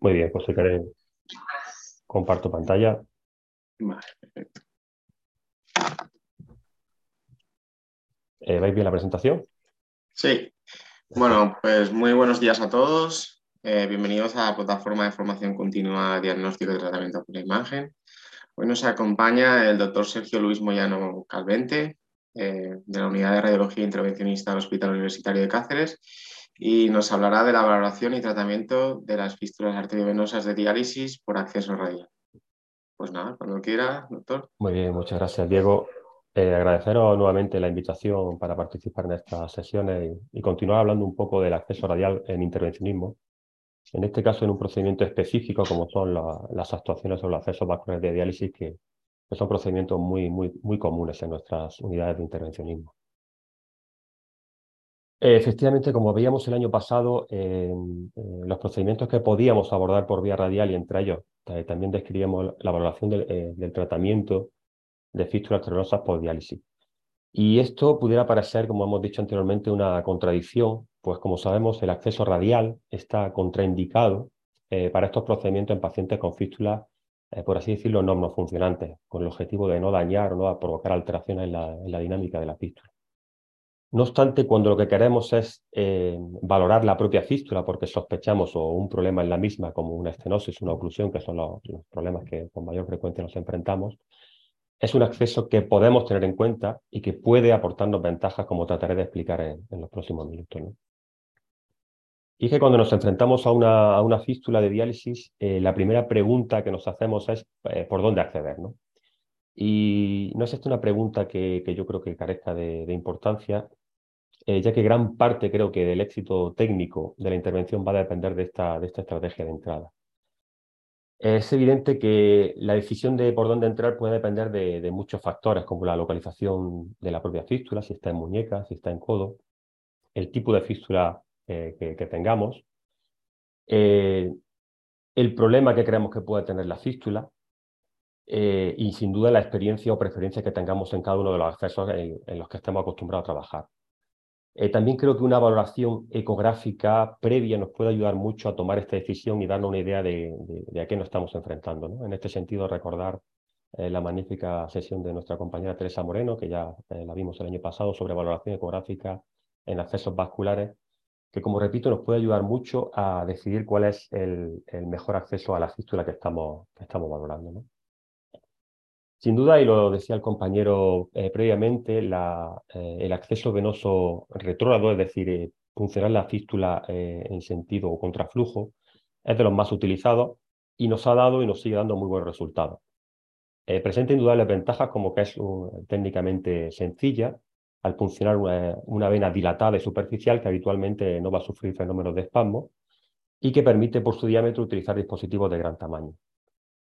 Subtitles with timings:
[0.00, 0.82] Muy bien, pues si queréis,
[2.06, 3.00] comparto pantalla.
[3.78, 4.62] Vale, perfecto.
[8.40, 9.44] Eh, ¿Veis bien la presentación?
[10.14, 10.52] Sí.
[11.10, 13.42] Bueno, pues muy buenos días a todos.
[13.62, 17.94] Eh, bienvenidos a la plataforma de formación continua diagnóstico y tratamiento por la imagen.
[18.54, 21.98] Hoy nos acompaña el doctor Sergio Luis Moyano Calvente,
[22.34, 26.00] eh, de la Unidad de Radiología Intervencionista del Hospital Universitario de Cáceres,
[26.62, 31.38] y nos hablará de la valoración y tratamiento de las fístulas arteriovenosas de diálisis por
[31.38, 32.06] acceso radial.
[32.98, 34.50] Pues nada, cuando quiera, doctor.
[34.58, 35.88] Muy bien, muchas gracias, Diego.
[36.34, 41.40] Eh, agradeceros nuevamente la invitación para participar en estas sesiones y, continuar hablando un poco
[41.40, 43.16] del acceso radial en intervencionismo.
[43.94, 48.02] En este caso, en un procedimiento específico como son las actuaciones sobre los accesos vasculares
[48.02, 48.76] de diálisis, que,
[49.30, 52.94] que son procedimientos muy, muy, muy comunes en nuestras unidades de intervencionismo.
[55.22, 60.74] Efectivamente, como veíamos el año pasado, los procedimientos que podíamos abordar por vía radial y
[60.74, 64.50] entre ellos eh, también describíamos la valoración eh, del, tratamiento
[65.12, 66.60] de fístulas arteriosas por diálisis.
[67.32, 72.24] Y esto pudiera parecer, como hemos dicho anteriormente, una contradicción, pues como sabemos el acceso
[72.24, 74.30] radial está contraindicado
[74.70, 76.82] eh, para estos procedimientos en pacientes con fístulas,
[77.46, 81.44] por así decirlo, no funcionantes, con el objetivo de no dañar o no provocar alteraciones
[81.44, 82.89] en la, en la dinámica de la fístula.
[83.92, 88.68] No obstante, cuando lo que queremos es eh, valorar la propia fístula porque sospechamos o
[88.68, 91.60] un problema en la misma, como una estenosis, una oclusión, que son los,
[91.90, 93.98] problemas que con mayor frecuencia nos enfrentamos,
[94.78, 98.94] es un acceso que podemos tener en cuenta y que puede aportarnos ventajas, como trataré
[98.94, 100.62] de explicar en, los próximos minutos.
[102.38, 106.70] Y que cuando nos enfrentamos a una, fístula de diálisis, eh, la primera pregunta que
[106.70, 108.56] nos hacemos es eh, por dónde acceder.
[109.56, 113.68] Y no es esta una pregunta que, yo creo que carezca de importancia,
[114.46, 117.98] eh, ya que gran parte creo que del éxito técnico de la intervención va a
[117.98, 119.90] depender de esta, de esta estrategia de entrada.
[121.18, 125.84] Es evidente que la decisión de por dónde entrar puede depender de, muchos factores, como
[125.84, 129.36] la localización de la propia fístula, si está en muñeca, si está en codo,
[130.14, 132.64] el tipo de fístula eh, que, tengamos,
[133.66, 134.32] eh,
[135.14, 137.28] el problema que creemos que puede tener la fístula,
[138.26, 141.90] y sin duda la experiencia o preferencia que tengamos en cada uno de los accesos
[141.90, 143.66] en los que estemos acostumbrados a trabajar.
[144.54, 148.96] Eh, también creo que una valoración ecográfica previa nos puede ayudar mucho a tomar esta
[148.96, 150.34] decisión y darnos una idea de,
[150.80, 152.04] a qué nos estamos enfrentando.
[152.04, 153.20] En este sentido, recordar
[153.74, 157.46] eh, la magnífica sesión de nuestra compañera Teresa Moreno, que ya eh, la vimos el
[157.46, 159.22] año pasado, sobre valoración ecográfica
[159.66, 160.76] en accesos vasculares,
[161.30, 165.60] que como repito nos puede ayudar mucho a decidir cuál es el, mejor acceso a
[165.60, 167.64] la fístula que estamos, que estamos valorando.
[169.20, 174.96] Sin duda, y lo decía el compañero eh, previamente, eh, el acceso venoso retrógrado, es
[174.98, 178.72] decir, eh, funcionar la fístula en sentido contraflujo,
[179.22, 180.38] es de los más utilizados
[180.76, 182.80] y nos ha dado y nos sigue dando muy buenos resultados.
[183.66, 185.36] presenta indudables ventajas como que es
[185.88, 187.36] técnicamente sencilla,
[187.82, 192.14] al funcionar una, una, vena dilatada y superficial que habitualmente no va a sufrir fenómenos
[192.14, 192.70] de espasmo
[193.40, 196.14] y que permite por su diámetro utilizar dispositivos de gran tamaño.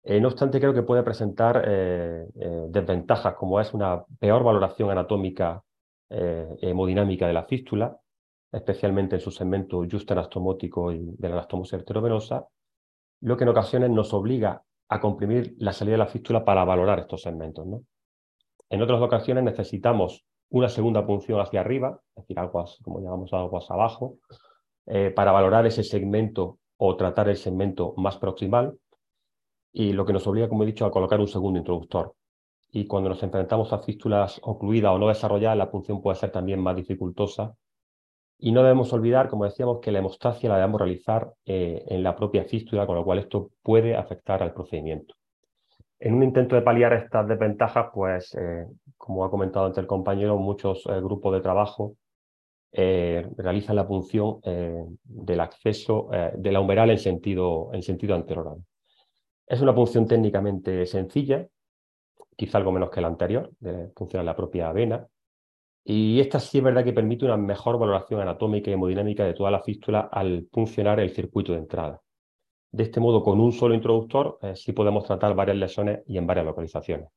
[0.04, 4.90] Eh, no obstante, creo que puede presentar eh, eh, desventajas, como es una peor valoración
[4.90, 5.62] anatómica
[6.14, 7.96] hemodinámica de la fístula,
[8.52, 12.46] especialmente en su segmento justo-anastomótico y de la anastomosis arterovenosa,
[13.22, 16.98] lo que en ocasiones nos obliga a comprimir la salida de la fístula para valorar
[16.98, 17.66] estos segmentos.
[18.68, 23.70] En otras ocasiones necesitamos una segunda punción hacia arriba, es decir, aguas, como llamamos aguas
[23.70, 24.18] abajo,
[25.16, 28.76] para valorar ese segmento o tratar el segmento más proximal,
[29.72, 32.14] y lo que nos obliga, como he dicho, a colocar un segundo introductor.
[32.70, 36.60] Y cuando nos enfrentamos a fístulas ocluidas o no desarrolladas, la punción puede ser también
[36.60, 37.54] más dificultosa.
[38.38, 42.16] Y no debemos olvidar, como decíamos, que la hemostasia la debemos realizar eh, en la
[42.16, 45.14] propia fístula, con lo cual esto puede afectar al procedimiento.
[46.00, 48.66] En un intento de paliar estas desventajas, pues, eh,
[48.96, 51.94] como ha comentado antes el compañero, muchos eh, grupos de trabajo
[52.74, 54.40] realizan la punción
[55.04, 57.82] del acceso de la humeral en sentido, en.
[59.46, 61.46] Es una punción técnicamente sencilla,
[62.36, 65.06] quizá algo menos que la anterior, de funcionar la propia vena,
[65.84, 69.50] y esta sí es verdad que permite una mejor valoración anatómica y hemodinámica de toda
[69.50, 72.00] la fístula al funcionar el circuito de entrada.
[72.70, 76.26] De este modo, con un solo introductor, eh, sí podemos tratar varias lesiones y en
[76.26, 77.08] varias localizaciones.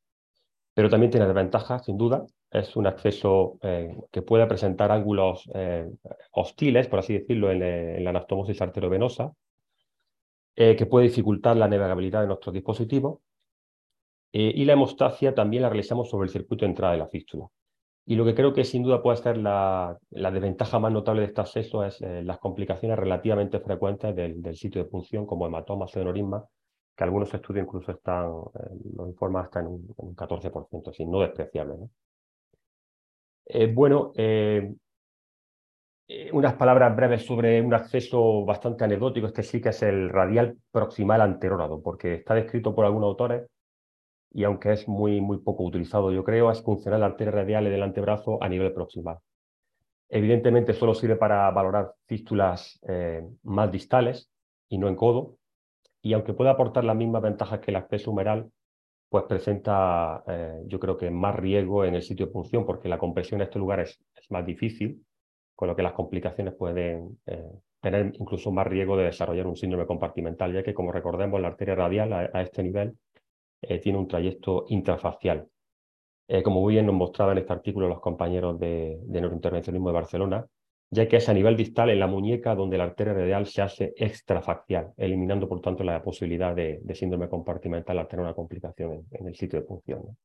[0.73, 2.25] Pero también tiene desventajas, sin duda.
[2.51, 5.89] Es un acceso eh, que puede presentar ángulos eh,
[6.31, 9.31] hostiles, por así decirlo, en, en la anastomosis arterovenosa,
[10.57, 13.19] eh, que puede dificultar la navegabilidad de nuestros dispositivos.
[14.31, 17.47] Eh, y la hemostasia también la realizamos sobre el circuito de entrada de la fístula.
[18.05, 21.41] Y lo que creo que sin duda puede ser la, desventaja más notable de este
[21.41, 26.43] acceso es eh, las complicaciones relativamente frecuentes del, sitio de punción, como hematomas o neurismas,
[26.95, 28.29] que algunos estudios incluso están,
[28.95, 31.75] lo informan hasta en un, 14%, así, no despreciable.
[33.73, 34.13] Bueno,
[36.31, 41.21] unas palabras breves sobre un acceso bastante anecdótico, este sí que es el radial proximal
[41.21, 43.47] anterógrado, porque está descrito por algunos autores
[44.31, 47.81] y aunque es muy, muy poco utilizado, yo creo, es funcional la arteria radial del
[47.81, 49.17] antebrazo a nivel proximal.
[50.09, 54.29] Evidentemente solo sirve para valorar fístulas eh, más distales
[54.69, 55.37] y no en codo,
[56.01, 58.51] y aunque puede aportar las mismas ventajas que el acceso humeral,
[59.09, 62.99] pues presenta, eh, yo creo que más riesgo en el sitio de punción, porque la
[62.99, 63.99] compresión en este lugar es,
[64.29, 65.03] más difícil,
[65.55, 69.85] con lo que las complicaciones pueden eh, tener incluso más riesgo de desarrollar un síndrome
[69.85, 72.97] compartimental, ya que, como recordemos, la arteria radial a este nivel
[73.61, 75.47] eh, tiene un trayecto intrafacial.
[76.27, 80.45] Eh, como muy bien nos mostraban en este artículo los compañeros de, neurointervencionismo de Barcelona,
[80.89, 83.93] ya que es a nivel distal en la muñeca donde la arteria radial se hace
[83.97, 89.35] extrafacial, eliminando por tanto la posibilidad de, síndrome compartimental al tener una complicación en, el
[89.35, 90.17] sitio de punción.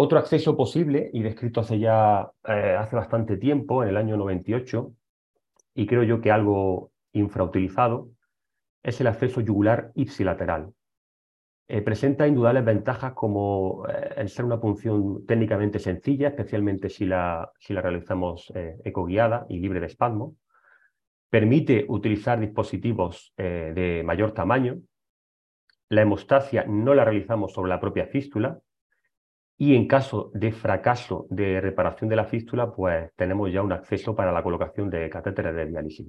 [0.00, 4.92] Otro acceso posible, y descrito hace ya eh, hace bastante tiempo, en el año 98,
[5.74, 8.08] y creo yo que algo infrautilizado,
[8.80, 10.72] es el acceso yugular ipsilateral,
[11.66, 17.50] eh, presenta indudables ventajas como eh, el ser una punción técnicamente sencilla, especialmente si la,
[17.58, 18.52] si la realizamos
[18.84, 20.36] ecoguiada y libre de espasmo.
[21.28, 24.78] Permite utilizar dispositivos de mayor tamaño.
[25.88, 28.60] La hemostasia no la realizamos sobre la propia fístula.
[29.60, 34.14] Y en caso de fracaso de reparación de la fístula, pues tenemos ya un acceso
[34.14, 36.06] para la colocación de catéteres de diálisis.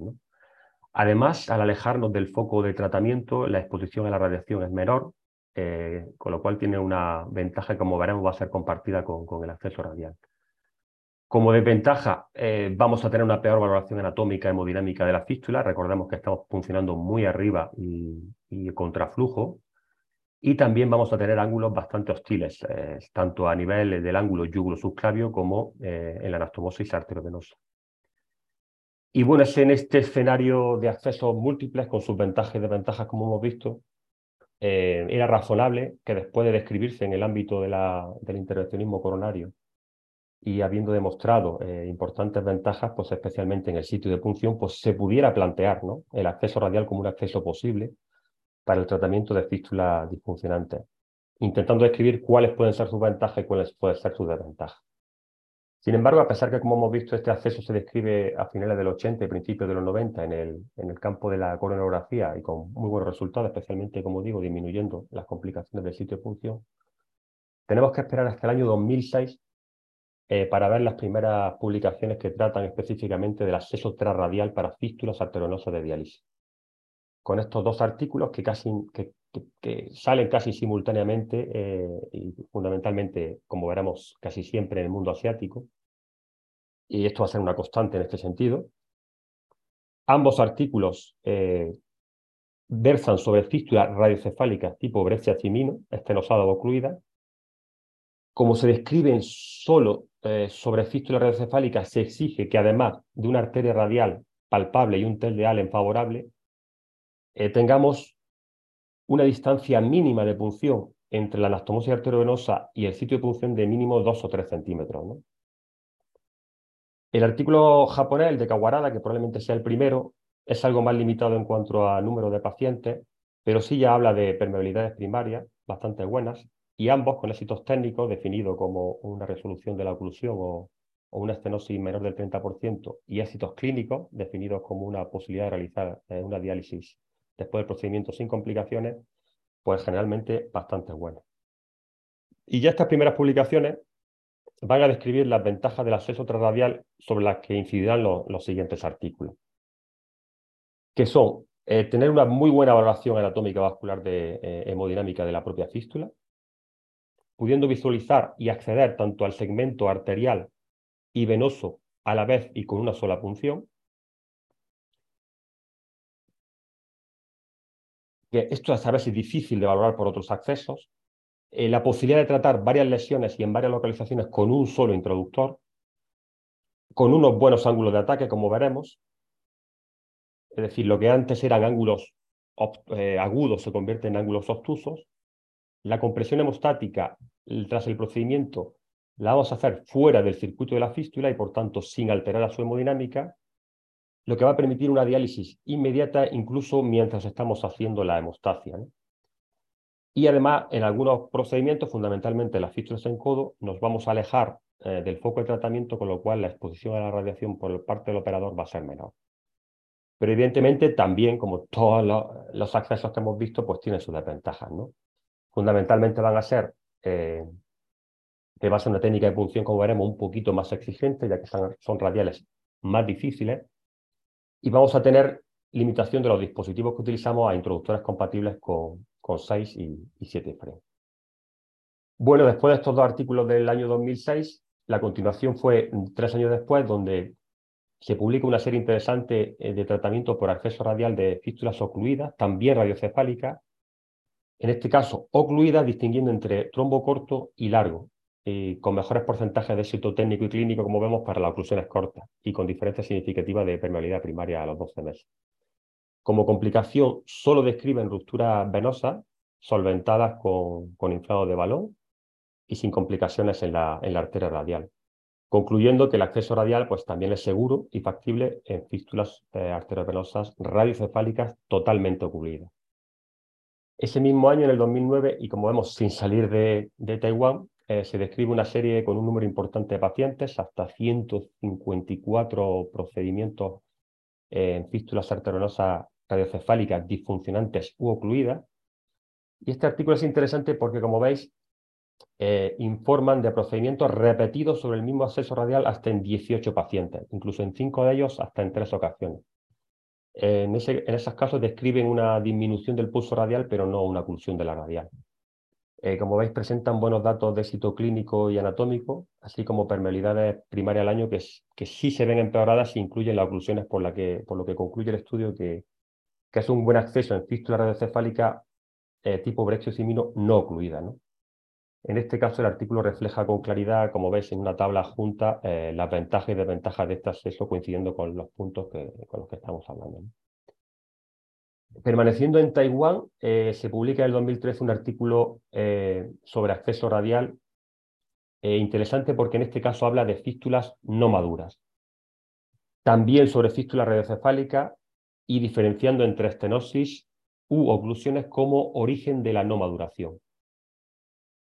[0.92, 5.14] Además, al alejarnos del foco de tratamiento, la exposición a la radiación es menor,
[5.56, 9.42] eh, con lo cual tiene una ventaja que como veremos va a ser compartida con,
[9.42, 10.14] el acceso radial.
[11.26, 15.64] Como desventaja, eh, vamos a tener una peor valoración anatómica hemodinámica de la fístula.
[15.64, 19.58] Recordemos que estamos funcionando muy arriba y contraflujo.
[20.40, 25.30] Y también vamos a tener ángulos bastante hostiles, eh, tanto a nivel del ángulo yugulo-subclavio
[25.30, 27.56] como en la anastomosis arteriovenosa.
[29.12, 33.26] Y bueno, es en este escenario de accesos múltiples, con sus ventajas y desventajas, como
[33.26, 33.80] hemos visto,
[34.60, 39.52] eh, era razonable que después de describirse en el ámbito de la, del intervencionismo coronario
[40.42, 44.94] y habiendo demostrado eh, importantes ventajas, pues especialmente en el sitio de punción, pues se
[44.94, 46.04] pudiera plantear ¿no?
[46.12, 47.92] el acceso radial como un acceso posible
[48.64, 50.82] para el tratamiento de fístulas disfuncionantes,
[51.40, 54.80] intentando describir cuáles pueden ser sus ventajas y cuáles pueden ser sus desventajas.
[55.80, 58.88] Sin embargo, a pesar que, como hemos visto, este acceso se describe a finales del
[58.88, 62.42] 80 y principios de los 90 en el, en el campo de la coronografía y
[62.42, 66.66] con muy buenos resultados, especialmente, como digo, disminuyendo las complicaciones del sitio de punción,
[67.66, 69.40] tenemos que esperar hasta el año 2006
[70.28, 75.72] eh, para ver las primeras publicaciones que tratan específicamente del acceso transradial para fístulas arterionosas
[75.72, 76.24] de diálisis.
[77.22, 79.12] Con estos dos artículos que,
[79.92, 85.66] salen casi simultáneamente eh, y fundamentalmente, como veremos, casi siempre en el mundo asiático,
[86.88, 88.66] y esto va a ser una constante en este sentido.
[90.06, 91.72] Ambos artículos eh,
[92.66, 96.98] versan sobre fístulas radiocefálicas tipo breccia cimino, estenosada o ocluida.
[98.32, 103.72] Como se describen solo eh, sobre fístulas radiocefálicas, se exige que además de una arteria
[103.72, 106.26] radial palpable y un tel de Allen favorable,
[107.48, 108.16] tengamos
[109.06, 113.66] una distancia mínima de punción entre la anastomosis arteriovenosa y el sitio de punción de
[113.66, 115.18] mínimo 2 o 3 centímetros.
[117.12, 120.14] El artículo japonés, el de Kawarada, que probablemente sea el primero,
[120.46, 123.04] es algo más limitado en cuanto a número de pacientes,
[123.42, 128.56] pero sí ya habla de permeabilidades primarias bastante buenas y ambos con éxitos técnicos definidos
[128.56, 130.70] como una resolución de la oclusión o,
[131.12, 136.22] una estenosis menor del 30% y éxitos clínicos definidos como una posibilidad de realizar eh,
[136.22, 136.96] una diálisis
[137.40, 138.96] después del procedimiento sin complicaciones,
[139.62, 141.24] pues generalmente bastante bueno.
[142.46, 143.78] Y ya estas primeras publicaciones
[144.62, 149.34] van a describir las ventajas del acceso transradial sobre las que incidirán los, siguientes artículos,
[150.94, 155.42] que son eh, tener una muy buena valoración anatómica vascular de eh, hemodinámica de la
[155.42, 156.10] propia fístula,
[157.36, 160.48] pudiendo visualizar y acceder tanto al segmento arterial
[161.14, 163.66] y venoso a la vez y con una sola punción,
[168.30, 170.90] que esto a saber es difícil de valorar por otros accesos,
[171.50, 175.58] eh, la posibilidad de tratar varias lesiones y en varias localizaciones con un solo introductor,
[176.94, 179.00] con unos buenos ángulos de ataque, como veremos.
[180.50, 182.12] Es decir, lo que antes eran ángulos
[182.88, 185.06] eh, agudos se convierte en ángulos obtusos.
[185.84, 187.16] La compresión hemostática
[187.68, 188.74] tras el procedimiento
[189.16, 192.42] la vamos a hacer fuera del circuito de la fístula y por tanto sin alterar
[192.42, 193.34] la su hemodinámica,
[194.26, 198.78] lo que va a permitir una diálisis inmediata incluso mientras estamos haciendo la hemostasia.
[200.14, 205.02] Y además, en algunos procedimientos, fundamentalmente las fístulas en codo, nos vamos a alejar eh,
[205.04, 208.20] del foco de tratamiento, con lo cual la exposición a la radiación por parte del
[208.20, 209.12] operador va a ser menor.
[210.18, 212.04] Pero evidentemente también, como todos
[212.52, 214.70] los, accesos que hemos visto, pues tienen sus desventajas.
[215.50, 217.42] Fundamentalmente van a ser eh,
[218.60, 221.40] que va a ser una técnica de punción, como veremos, un poquito más exigente, ya
[221.40, 222.46] que son, radiales
[222.82, 223.64] más difíciles.
[224.62, 229.38] Y vamos a tener limitación de los dispositivos que utilizamos a introductores compatibles con, con
[229.38, 230.82] 6 y, y 7 frames.
[232.18, 236.86] Bueno, después de estos dos artículos del año 2006, la continuación fue tres años después,
[236.86, 237.34] donde
[238.00, 242.76] se publica una serie interesante eh, de tratamiento por acceso radial de fístulas ocluidas, también
[242.76, 243.60] radiocefálicas,
[244.58, 248.10] en este caso ocluidas, distinguiendo entre trombo corto y largo,
[248.80, 252.52] con mejores porcentajes de éxito técnico y clínico, como vemos, para las oclusiones cortas y
[252.52, 255.26] con diferencias significativas de permeabilidad primaria a los 12 meses.
[256.22, 259.24] Como complicación, solo describen rupturas venosas
[259.58, 261.96] solventadas con, con inflado de balón
[262.66, 264.90] y sin complicaciones en la, en la arteria radial.
[265.48, 270.54] Concluyendo que el acceso radial pues, también es seguro y factible en fístulas eh, arteriovenosas
[270.58, 272.70] radiocefálicas totalmente ocurridas.
[273.98, 278.04] Ese mismo año, en el 2009, y como vemos sin salir de, de Taiwán, eh,
[278.04, 283.80] se describe una serie con un número importante de pacientes, hasta 154 procedimientos
[284.48, 288.64] en fístulas arteriovenosas radiocefálicas disfuncionantes u ocluidas.
[289.58, 291.52] Y este artículo es interesante porque, como veis,
[292.38, 297.64] eh, informan de procedimientos repetidos sobre el mismo acceso radial hasta en 18 pacientes, incluso
[297.64, 299.40] en 5 de ellos hasta en 3 ocasiones.
[300.34, 304.64] en, ese, esos casos describen una disminución del pulso radial, pero no una oclusión de
[304.64, 305.10] la radial.
[306.02, 311.02] Eh, como veis, presentan buenos datos de éxito clínico y anatómico, así como permeabilidades primarias
[311.02, 311.40] al año que,
[311.86, 315.16] sí se ven empeoradas si incluyen las oclusiones, por, la que, lo que concluye el
[315.16, 315.84] estudio que,
[316.52, 318.64] es un buen acceso en fístula radiocefálica
[319.22, 321.02] eh, tipo brexiosimino no ocluida.
[322.04, 325.92] En este caso, el artículo refleja con claridad, como veis en una tabla junta, eh,
[325.94, 329.56] las ventajas y desventajas de este acceso coincidiendo con los puntos que, con los que
[329.56, 330.22] estamos hablando.
[332.02, 337.58] Permaneciendo en Taiwán, eh, se publica en el 2013 un artículo eh, sobre acceso radial
[338.62, 341.80] eh, interesante porque en este caso habla de fístulas no maduras.
[343.02, 344.92] También sobre fístulas radiocefálicas
[345.46, 347.26] y diferenciando entre estenosis
[347.68, 350.38] u oclusiones como origen de la no maduración.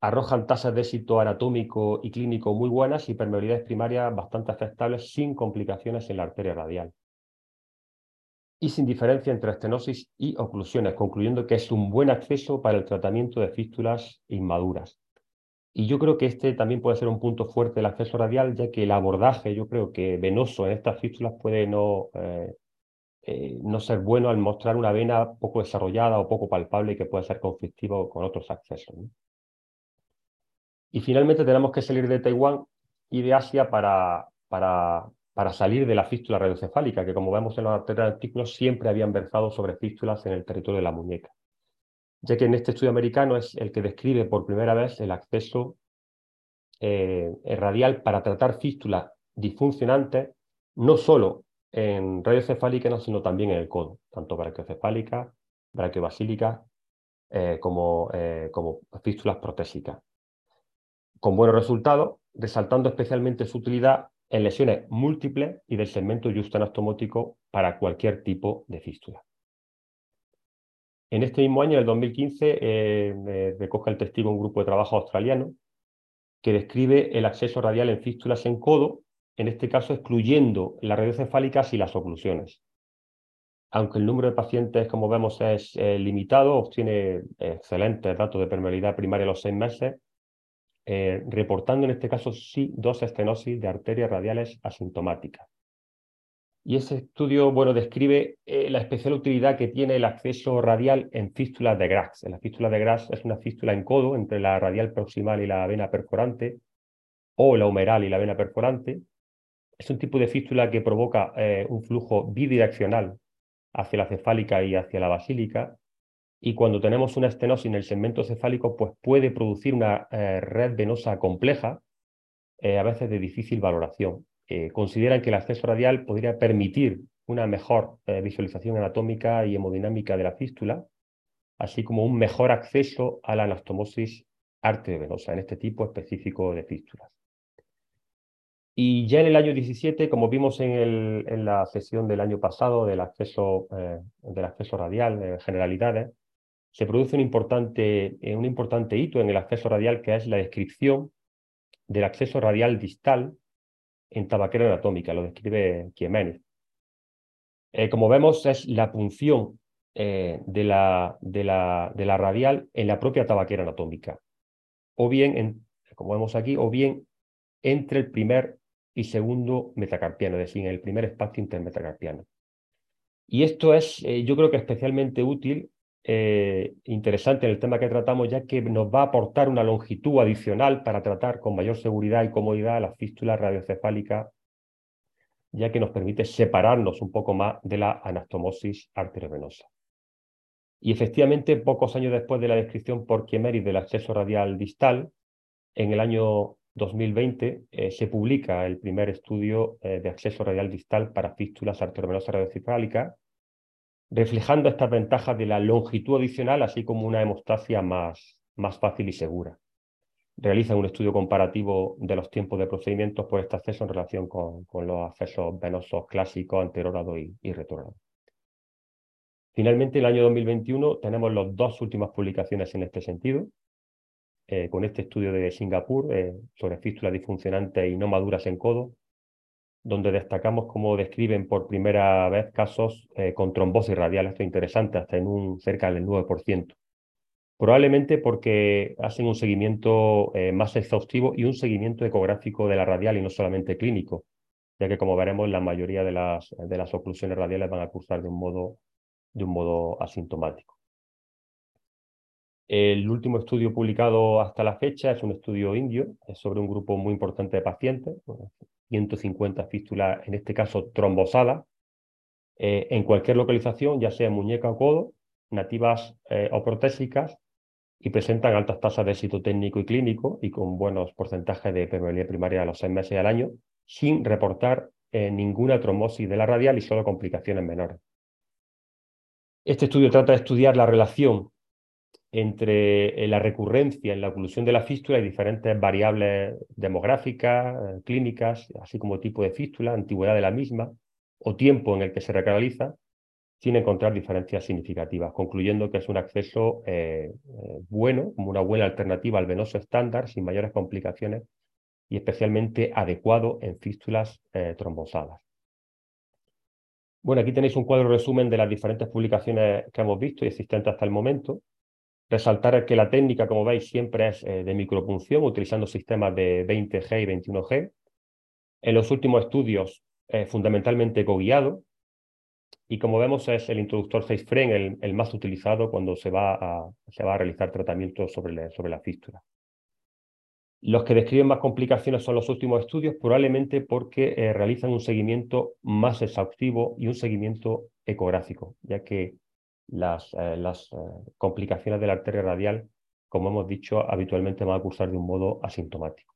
[0.02, 5.36] Arrojan tasas de éxito anatómico y clínico muy buenas y permeabilidades primarias bastante aceptables sin
[5.36, 6.94] complicaciones en la arteria radial
[8.60, 12.86] y sin diferencia entre estenosis y oclusiones, concluyendo que es un buen acceso para el
[12.86, 15.00] tratamiento de fístulas inmaduras.
[15.74, 18.70] Y yo creo que este también puede ser un punto fuerte del acceso radial, ya
[18.70, 22.54] que el abordaje, yo creo que venoso en estas fístulas puede no, eh,
[23.22, 27.06] eh, no ser bueno al mostrar una vena poco desarrollada o poco palpable y que
[27.06, 28.96] puede ser conflictivo con otros accesos.
[30.92, 32.66] Y finalmente tenemos que salir de Taiwán
[33.10, 35.06] y de Asia para, para
[35.40, 39.14] para salir de la fístula radiocefálica, que como vemos en los anteriores artículos siempre habían
[39.14, 41.32] versado sobre fístulas en el territorio de la muñeca,
[42.20, 45.78] ya que en este estudio americano es el que describe por primera vez el acceso
[46.82, 50.32] eh, radial para tratar fístulas disfuncionantes,
[50.76, 55.34] no solo en radiocefálica, sino también en el codo, tanto brachiocefálica,
[55.72, 56.66] brachiobasílica,
[57.30, 60.00] eh, como, eh, como fístulas protésicas.
[61.22, 67.80] Con buenos resultados, resaltando especialmente su utilidad en lesiones múltiples y del segmento justo para
[67.80, 69.24] cualquier tipo de fístula.
[71.12, 74.98] En este mismo año, en el 2015, eh, recoge el testigo un grupo de trabajo
[74.98, 75.54] australiano
[76.42, 79.02] que describe el acceso radial en fístulas en codo,
[79.36, 82.62] en este caso excluyendo las radiocefálicas y las oclusiones.
[83.72, 88.96] Aunque el número de pacientes, como vemos, es eh, limitado, obtiene excelentes datos de permeabilidad
[88.96, 89.96] primaria a los seis meses,
[90.92, 95.48] eh, reportando en este caso sí dos estenosis de arterias radiales asintomáticas.
[96.66, 101.32] Y ese estudio bueno, describe eh, la especial utilidad que tiene el acceso radial en
[101.32, 102.24] fístulas de Gras.
[102.24, 105.68] La fístula de Gras es una fístula en codo entre la radial proximal y la
[105.68, 106.58] vena perforante,
[107.36, 109.00] o la humeral y la vena perforante.
[109.78, 113.20] Es un tipo de fístula que provoca eh, un flujo bidireccional
[113.74, 115.78] hacia la cefálica y hacia la basílica,
[116.42, 120.76] y cuando tenemos una estenosis en el segmento cefálico, pues puede producir una eh, red
[120.76, 121.82] venosa compleja,
[122.60, 124.26] eh, a veces de difícil valoración.
[124.48, 130.24] Eh, consideran que el acceso radial podría permitir una mejor visualización anatómica y hemodinámica de
[130.24, 130.84] la fístula,
[131.60, 134.26] así como un mejor acceso a la anastomosis
[134.64, 137.12] arteriovenosa en este tipo específico de fístulas.
[138.74, 140.72] Y ya en el año 17, como vimos en,
[141.28, 143.68] en la sesión del año pasado del acceso,
[144.24, 146.10] del acceso radial, en generalidades,
[146.72, 150.38] se produce un importante, eh, un importante hito en el acceso radial que es la
[150.38, 151.12] descripción
[151.88, 153.34] del acceso radial distal
[154.12, 156.42] en tabaquera anatómica, lo describe Quiemenes.
[157.74, 159.60] Eh, como vemos, es la punción
[159.96, 164.20] eh, de, la, de, la, de, la, radial en la propia tabaquera anatómica,
[164.96, 167.08] o bien, en, como vemos aquí, o bien
[167.62, 168.58] entre el primer
[168.96, 172.26] y segundo metacarpiano, es decir, en el primer espacio intermetacarpiano.
[173.28, 175.70] Y esto es, yo creo que especialmente útil
[176.04, 180.20] eh, interesante en el tema que tratamos, ya que nos va a aportar una longitud
[180.20, 184.30] adicional para tratar con mayor seguridad y comodidad la fístula radiocefálica,
[185.52, 189.66] ya que nos permite separarnos un poco más de la anastomosis arteriovenosa.
[190.80, 195.12] Y efectivamente, pocos años después de la descripción por Kiemeris del acceso radial distal,
[195.76, 201.12] en el año 2020 eh, se publica el primer estudio eh, de acceso radial distal
[201.12, 203.14] para fístulas arteriovenosas radiocefálicas,
[204.12, 209.14] reflejando estas ventajas de la longitud adicional, así como una hemostasia más, más fácil y
[209.14, 209.58] segura.
[210.38, 214.66] Realizan un estudio comparativo de los tiempos de procedimientos por este acceso en relación con,
[214.88, 217.54] los accesos venosos clásicos, anterórado y, y
[219.54, 223.48] Finalmente, en el año 2021 tenemos las dos últimas publicaciones en este sentido,
[224.48, 228.94] eh, con este estudio de Singapur eh, sobre fístulas disfuncionantes y no maduras en codo,
[229.84, 234.28] donde destacamos cómo describen por primera vez casos eh, con trombosis radial.
[234.28, 236.76] Esto es interesante, hasta en un cerca del 9%.
[237.58, 243.18] Probablemente porque hacen un seguimiento eh, más exhaustivo y un seguimiento ecográfico de la radial
[243.18, 244.24] y no solamente clínico,
[244.80, 248.22] ya que como veremos la mayoría de las, de las oclusiones radiales van a cursar
[248.22, 248.78] de un modo,
[249.34, 250.78] de un modo asintomático.
[252.70, 256.96] El último estudio publicado hasta la fecha es un estudio indio, es sobre un grupo
[256.98, 258.16] muy importante de pacientes,
[258.90, 261.64] 150 fístulas, en este caso trombosadas,
[262.58, 265.14] eh, en cualquier localización, ya sea muñeca o codo,
[265.52, 267.38] nativas eh, o protésicas,
[268.00, 272.28] y presentan altas tasas de éxito técnico y clínico y con buenos porcentajes de permeabilidad
[272.28, 273.52] primaria a los seis meses al año,
[273.86, 278.00] sin reportar eh, ninguna trombosis de la radial y solo complicaciones menores.
[279.66, 281.52] Este estudio trata de estudiar la relación
[282.32, 288.02] entre eh, la recurrencia en la oclusión de la fístula y diferentes variables demográficas, eh,
[288.06, 290.92] clínicas, así como tipo de fístula, antigüedad de la misma
[291.40, 292.96] o tiempo en el que se recanaliza,
[293.60, 297.32] sin encontrar diferencias significativas, concluyendo que es un acceso eh,
[297.90, 301.44] bueno, como una buena alternativa al venoso estándar, sin mayores complicaciones
[302.10, 304.42] y especialmente adecuado en fístulas
[304.78, 305.40] trombosadas.
[307.22, 310.94] Bueno, aquí tenéis un cuadro resumen de las diferentes publicaciones que hemos visto y existentes
[310.94, 311.62] hasta el momento.
[312.30, 317.24] Resaltar que la técnica, como veis, siempre es eh, de micropunción, utilizando sistemas de 20G
[317.24, 317.92] y 21G.
[318.82, 320.04] En los últimos estudios,
[320.48, 321.84] fundamentalmente coguiado.
[322.88, 326.90] Y como vemos, es el introductor 6 frame el, más utilizado cuando se va a,
[327.08, 329.44] se va a realizar tratamiento sobre, sobre la fístula.
[330.82, 335.74] Los que describen más complicaciones son los últimos estudios, probablemente porque eh, realizan un seguimiento
[335.82, 339.34] más exhaustivo y un seguimiento ecográfico, ya que
[339.92, 342.90] las, eh, eh, complicaciones de la arteria radial,
[343.28, 346.34] como hemos dicho, habitualmente van a cursar de un modo asintomático.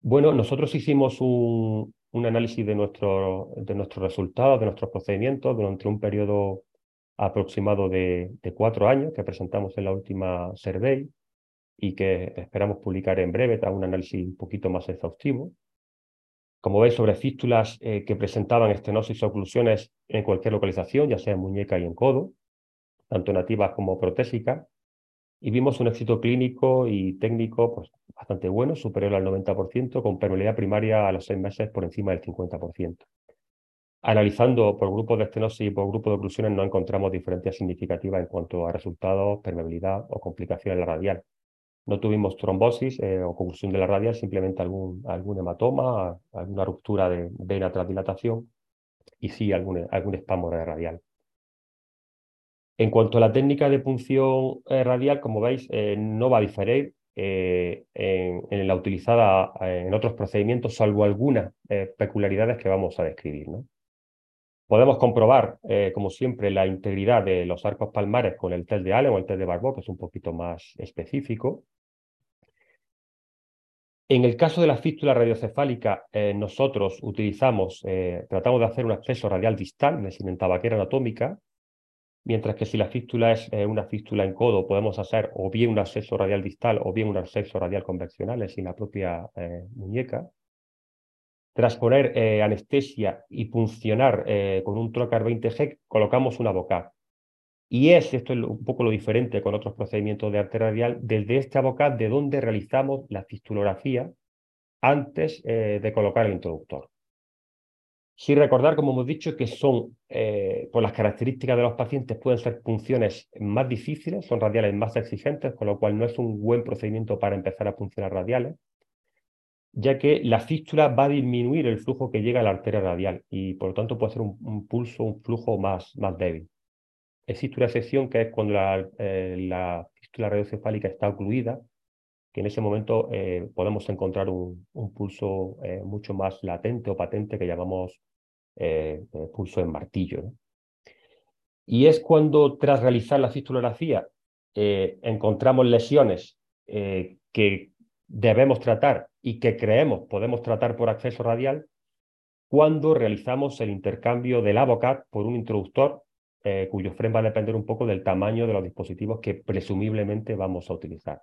[0.00, 6.62] Bueno, nosotros hicimos un, análisis de, de nuestros resultados, de nuestros procedimientos, durante un periodo
[7.16, 11.08] aproximado de, de, cuatro años que presentamos en la última survey
[11.76, 15.52] y que esperamos publicar en breve, un análisis un poquito más exhaustivo
[16.64, 21.34] como veis, sobre fístulas eh, que presentaban estenosis o oclusiones en cualquier localización, ya sea
[21.34, 22.32] en muñeca y en codo,
[23.06, 24.66] tanto nativas como protésicas,
[25.42, 30.56] y vimos un éxito clínico y técnico pues, bastante bueno, superior al 90%, con permeabilidad
[30.56, 32.96] primaria a los seis meses por encima del 50%.
[34.00, 38.26] Analizando por grupos de estenosis y por grupos de oclusiones no encontramos diferencias significativas en
[38.26, 41.22] cuanto a resultados, permeabilidad o complicaciones en la radial.
[41.86, 47.10] No tuvimos trombosis eh, o conclusión de la radial, simplemente algún, algún hematoma, alguna ruptura
[47.10, 48.50] de vena tras dilatación
[49.20, 51.00] y sí algún, algún espasmo radial.
[52.78, 56.40] En cuanto a la técnica de punción eh, radial, como veis, eh, no va a
[56.40, 61.54] diferir en, la utilizada en otros procedimientos, salvo algunas
[61.96, 63.46] peculiaridades que vamos a describir.
[64.66, 65.58] Podemos comprobar,
[65.94, 69.26] como siempre, la integridad de los arcos palmares con el test de Allen o el
[69.26, 71.62] test de Barbeau, que es un poquito más específico.
[74.06, 78.92] En el caso de la fístula radiocefálica, eh, nosotros utilizamos, eh, tratamos de hacer un
[78.92, 81.38] acceso radial distal, en tabaquera anatómica,
[82.24, 85.70] mientras que si la fístula es eh, una fístula en codo, podemos hacer o bien
[85.70, 89.26] un acceso radial distal o bien un acceso radial convencional, en la propia
[89.74, 90.28] muñeca.
[91.54, 94.24] Tras poner anestesia y funcionar
[94.64, 96.92] con un trocar 20G, colocamos una boca.
[97.68, 101.38] Y es, esto es un poco lo diferente con otros procedimientos de arte radial, desde
[101.38, 104.10] esta boca de donde realizamos la fistulografía
[104.80, 106.90] antes de colocar el introductor.
[108.16, 112.38] Sí recordar, como hemos dicho, que son, eh, por las características de los pacientes, pueden
[112.38, 116.62] ser funciones más difíciles, son radiales más exigentes, con lo cual no es un buen
[116.62, 118.54] procedimiento para empezar a funcionar radiales,
[119.72, 123.24] ya que la fístula va a disminuir el flujo que llega a la arteria radial
[123.28, 126.48] y por lo tanto puede ser un, pulso, un flujo más, más débil.
[127.26, 131.60] Existe una excepción que es cuando la, eh, la fístula radiocefálica está ocluida,
[132.34, 137.38] que en ese momento eh, podemos encontrar un, pulso eh, mucho más latente o patente
[137.38, 138.00] que llamamos
[138.56, 140.32] eh, pulso en martillo.
[141.64, 144.06] Y es cuando tras realizar la fistulografía
[144.56, 147.70] encontramos lesiones que
[148.06, 151.66] debemos tratar y que creemos podemos tratar por acceso radial,
[152.48, 156.03] cuando realizamos el intercambio del AVOCAT por un introductor
[156.70, 160.68] cuyo freno va a depender un poco del tamaño de los dispositivos que presumiblemente vamos
[160.68, 161.22] a utilizar.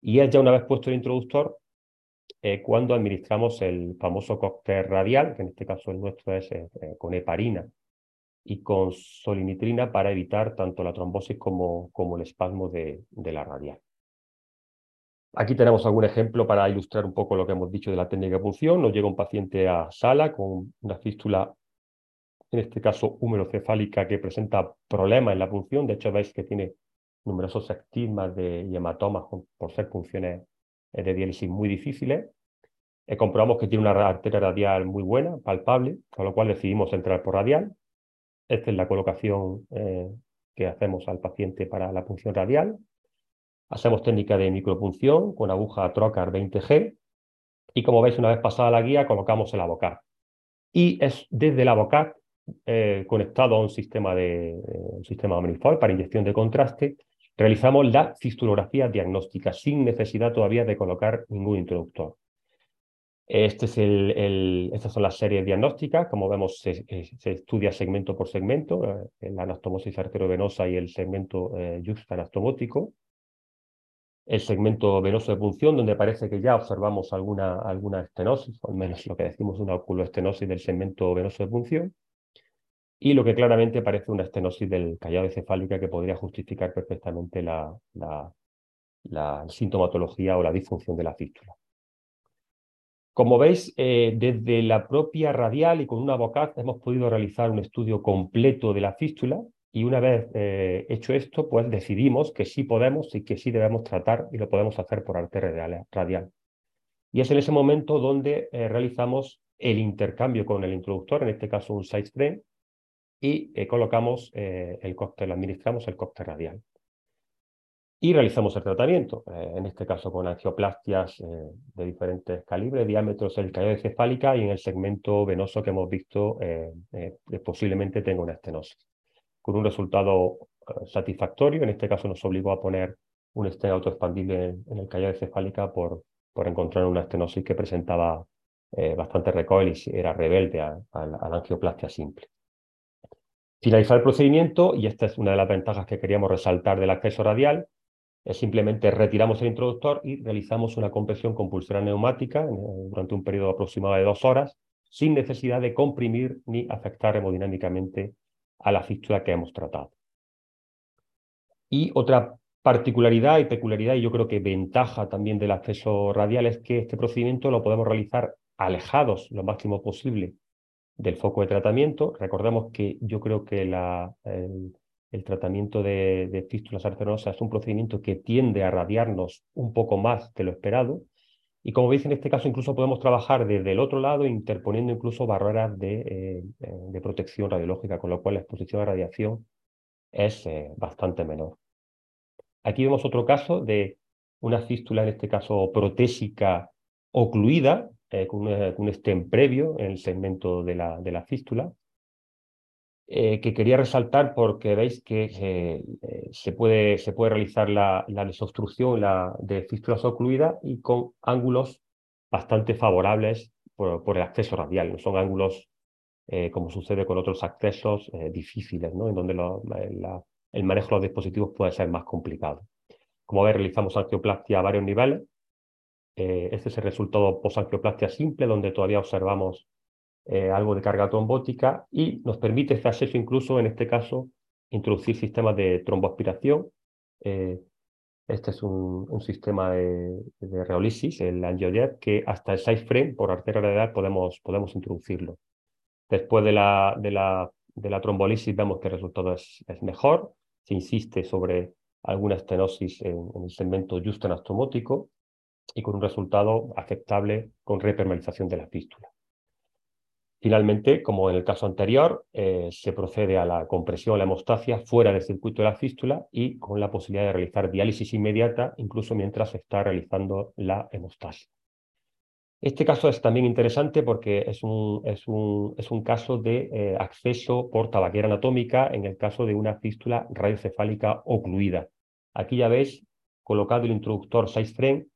[0.00, 1.58] Y es ya una vez puesto el introductor
[2.42, 6.68] eh, cuando administramos el famoso cóctel radial, que en este caso el nuestro es eh,
[6.80, 7.66] eh, con heparina
[8.44, 13.44] y con solinitrina para evitar tanto la trombosis como, como el espasmo de, de la
[13.44, 13.78] radial.
[15.34, 18.36] Aquí tenemos algún ejemplo para ilustrar un poco lo que hemos dicho de la técnica
[18.36, 18.80] de punción.
[18.82, 21.52] Nos llega un paciente a sala con una fístula,
[22.52, 25.86] en este caso húmerocefálica, que presenta problemas en la punción.
[25.86, 26.74] De hecho, veis que tiene
[27.24, 29.24] numerosos estigmas de, y hematomas
[29.56, 30.42] por ser funciones
[30.92, 32.28] eh, de diálisis muy difíciles.
[33.06, 37.22] Eh, comprobamos que tiene una arteria radial muy buena, palpable, con lo cual decidimos entrar
[37.22, 37.74] por radial.
[38.48, 40.08] Esta es la colocación eh,
[40.54, 42.78] que hacemos al paciente para la punción radial.
[43.68, 46.96] Hacemos técnica de micropunción con aguja Trocar 20G
[47.74, 50.00] y como veis una vez pasada la guía colocamos el abocat.
[50.72, 51.68] Y es desde el
[52.66, 56.96] abocat conectado a un sistema de un sistema Omnifold para inyección de contraste
[57.40, 62.16] Realizamos la fistulografía diagnóstica sin necesidad todavía de colocar ningún introductor.
[63.26, 66.08] Este es el, estas son las series diagnósticas.
[66.08, 68.84] Como vemos, se, eh, estudia segmento por segmento,
[69.22, 72.92] eh, la anastomosis arterovenosa y el segmento eh, anastomótico.
[74.26, 78.76] El segmento venoso de punción, donde parece que ya observamos alguna, alguna estenosis, o al
[78.76, 81.94] menos lo que decimos una oculoestenosis del segmento venoso de punción
[83.02, 87.74] y lo que claramente parece una estenosis del callado encefálica que podría justificar perfectamente la,
[89.48, 91.54] sintomatología o la disfunción de la fístula.
[93.14, 97.58] Como veis, eh, desde la propia radial y con una boca hemos podido realizar un
[97.58, 99.40] estudio completo de la fístula
[99.72, 103.84] y una vez eh, hecho esto, pues decidimos que sí podemos y que sí debemos
[103.84, 106.30] tratar y lo podemos hacer por arteria radial.
[107.12, 111.48] Y es en ese momento donde eh, realizamos el intercambio con el introductor, en este
[111.48, 112.42] caso un side frame,
[113.20, 116.62] y eh, colocamos eh, el cóctel, administramos el cóctel radial.
[118.02, 123.52] Y realizamos el tratamiento, eh, en este caso con angioplastias de diferentes calibres, diámetros el
[123.52, 126.38] de cefálica y en el segmento venoso que hemos visto
[127.44, 128.78] posiblemente tenga una estenosis.
[129.42, 130.38] Con un resultado
[130.86, 132.96] satisfactorio, en este caso nos obligó a poner
[133.34, 136.02] un estén autoexpandible en, en el de cefálica por,
[136.32, 138.24] por encontrar una estenosis que presentaba
[138.96, 142.28] bastante recoil y era rebelde a la angioplastia simple.
[143.62, 147.22] Finalizar el procedimiento, y esta es una de las ventajas que queríamos resaltar del acceso
[147.22, 147.66] radial,
[148.24, 153.50] es simplemente retiramos el introductor y realizamos una compresión con pulsera neumática durante un periodo
[153.50, 154.56] aproximado de dos horas,
[154.88, 158.14] sin necesidad de comprimir ni afectar hemodinámicamente
[158.60, 159.92] a la fístula que hemos tratado.
[161.68, 166.58] Y otra particularidad y peculiaridad, y yo creo que ventaja también del acceso radial, es
[166.58, 170.34] que este procedimiento lo podemos realizar alejados lo máximo posible
[171.00, 172.12] del foco de tratamiento.
[172.18, 178.16] Recordemos que yo creo que el, tratamiento de, de, fístulas arteriosas es un procedimiento que
[178.16, 181.02] tiende a radiarnos un poco más de lo esperado.
[181.62, 185.26] Y como veis, en este caso incluso podemos trabajar desde el otro lado, interponiendo incluso
[185.26, 189.46] barreras de, eh, de protección radiológica, con lo cual la exposición a radiación
[190.12, 191.56] es eh, bastante menor.
[192.62, 193.98] Aquí vemos otro caso de
[194.40, 196.70] una fístula, en este caso protésica
[197.10, 201.72] ocluida, eh, con, un stem previo en el segmento de la, de la fístula,
[203.06, 208.24] eh, que quería resaltar porque veis que eh, se, puede, se puede realizar la, la
[208.24, 211.80] desobstrucción la de fístulas ocluidas y con ángulos
[212.32, 214.90] bastante favorables por, por el acceso radial.
[214.92, 215.68] No son ángulos,
[216.52, 219.08] como sucede con otros accesos, difíciles, ¿no?
[219.08, 219.32] en donde
[220.52, 222.62] el manejo de los dispositivos puede ser más complicado.
[223.26, 225.22] Como veis, realizamos angioplastia a varios niveles
[226.16, 229.66] este es el resultado posangioplastia simple, donde todavía observamos
[230.52, 234.28] algo de carga trombótica y nos permite este acceso incluso, en este caso,
[234.70, 236.68] introducir sistemas de tromboaspiración.
[237.20, 243.30] este es un, sistema de, de, reolisis, el angiojet, que hasta el 6 frame por
[243.30, 245.38] arteria radial podemos, podemos introducirlo.
[246.08, 250.34] Después de la, de la, de la trombolisis vemos que el resultado es, es mejor,
[250.64, 255.10] se insiste sobre alguna estenosis en, el segmento justo anastomótico
[255.74, 259.08] y con un resultado aceptable con repermeabilización de la fístula.
[260.42, 265.12] Finalmente, como en el caso anterior, eh, se procede a la compresión, la hemostasia fuera
[265.12, 269.50] del circuito de la fístula y con la posibilidad de realizar diálisis inmediata, incluso mientras
[269.50, 271.46] se está realizando la hemostasia.
[272.62, 276.96] Este caso es también interesante porque es un, es un, es un caso de eh,
[276.98, 281.88] acceso por tabaquera anatómica en el caso de una fístula radiocefálica ocluida.
[282.34, 283.02] Aquí ya veis
[283.42, 285.06] colocado el introductor 6 frame,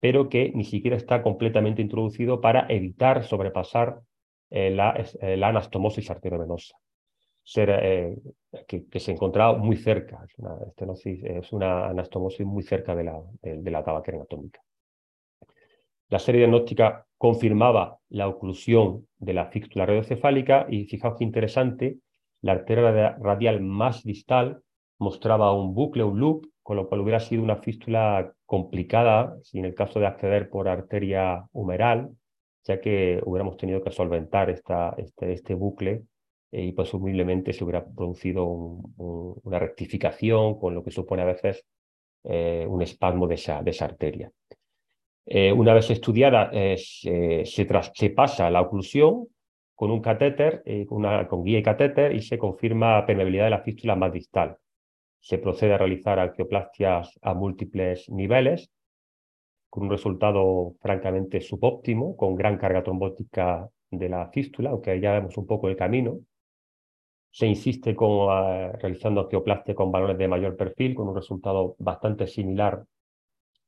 [0.00, 4.00] pero que ni siquiera está completamente introducido para evitar sobrepasar
[4.50, 6.76] eh, la, eh, la, anastomosis arteriovenosa.
[7.42, 8.18] Ser,
[8.66, 10.56] que, se encontraba muy cerca, es una,
[11.04, 14.60] es una anastomosis muy cerca de la, de la tabaquera anatómica.
[16.10, 21.98] La serie diagnóstica confirmaba la oclusión de la fístula radiocefálica y fijaos qué interesante,
[22.40, 24.62] la arteria radial más distal
[24.98, 29.64] mostraba un bucle, un loop, con lo cual hubiera sido una fístula complicada si en
[29.64, 32.10] el caso de acceder por arteria humeral,
[32.62, 36.02] ya que hubiéramos tenido que solventar este, este bucle
[36.52, 41.64] eh, y presumiblemente se hubiera producido una rectificación, con lo que supone a veces
[42.24, 44.30] eh, un espasmo de esa, de esa arteria.
[45.24, 49.26] Eh, una vez estudiada, se, se, pasa la oclusión
[49.74, 53.62] con un catéter, con, una, con, guía y catéter, y se confirma permeabilidad de la
[53.62, 54.58] fístula más distal.
[55.20, 58.70] Se procede a realizar arqueoplastias a múltiples niveles,
[59.68, 65.36] con un resultado francamente subóptimo, con gran carga trombótica de la fístula, aunque ya vemos
[65.36, 66.20] un poco el camino.
[67.30, 68.26] Se insiste con,
[68.80, 72.82] realizando arqueoplastia con balones de mayor perfil, con un resultado bastante similar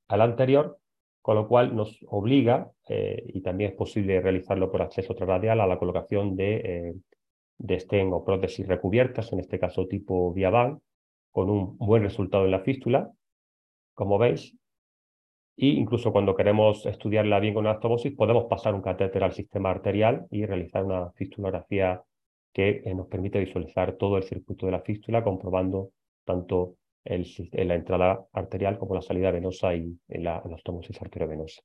[0.09, 0.79] al anterior,
[1.21, 5.67] con lo cual nos obliga, eh, y también es posible realizarlo por acceso transradial, a
[5.67, 6.95] la colocación de, eh,
[7.59, 10.81] de stent o prótesis recubiertas, en este caso tipo Viavan,
[11.31, 13.11] con un buen resultado en la fístula,
[13.95, 14.57] como veis,
[15.57, 20.27] y incluso cuando queremos estudiarla bien con anastomosis, podemos pasar un catéter al sistema arterial
[20.31, 22.03] y realizar una fistulografía
[22.53, 25.91] que eh, nos permite visualizar todo el circuito de la fístula, comprobando
[26.25, 31.63] tanto la entrada arterial como la salida venosa y en la anastomosis arteriovenosa.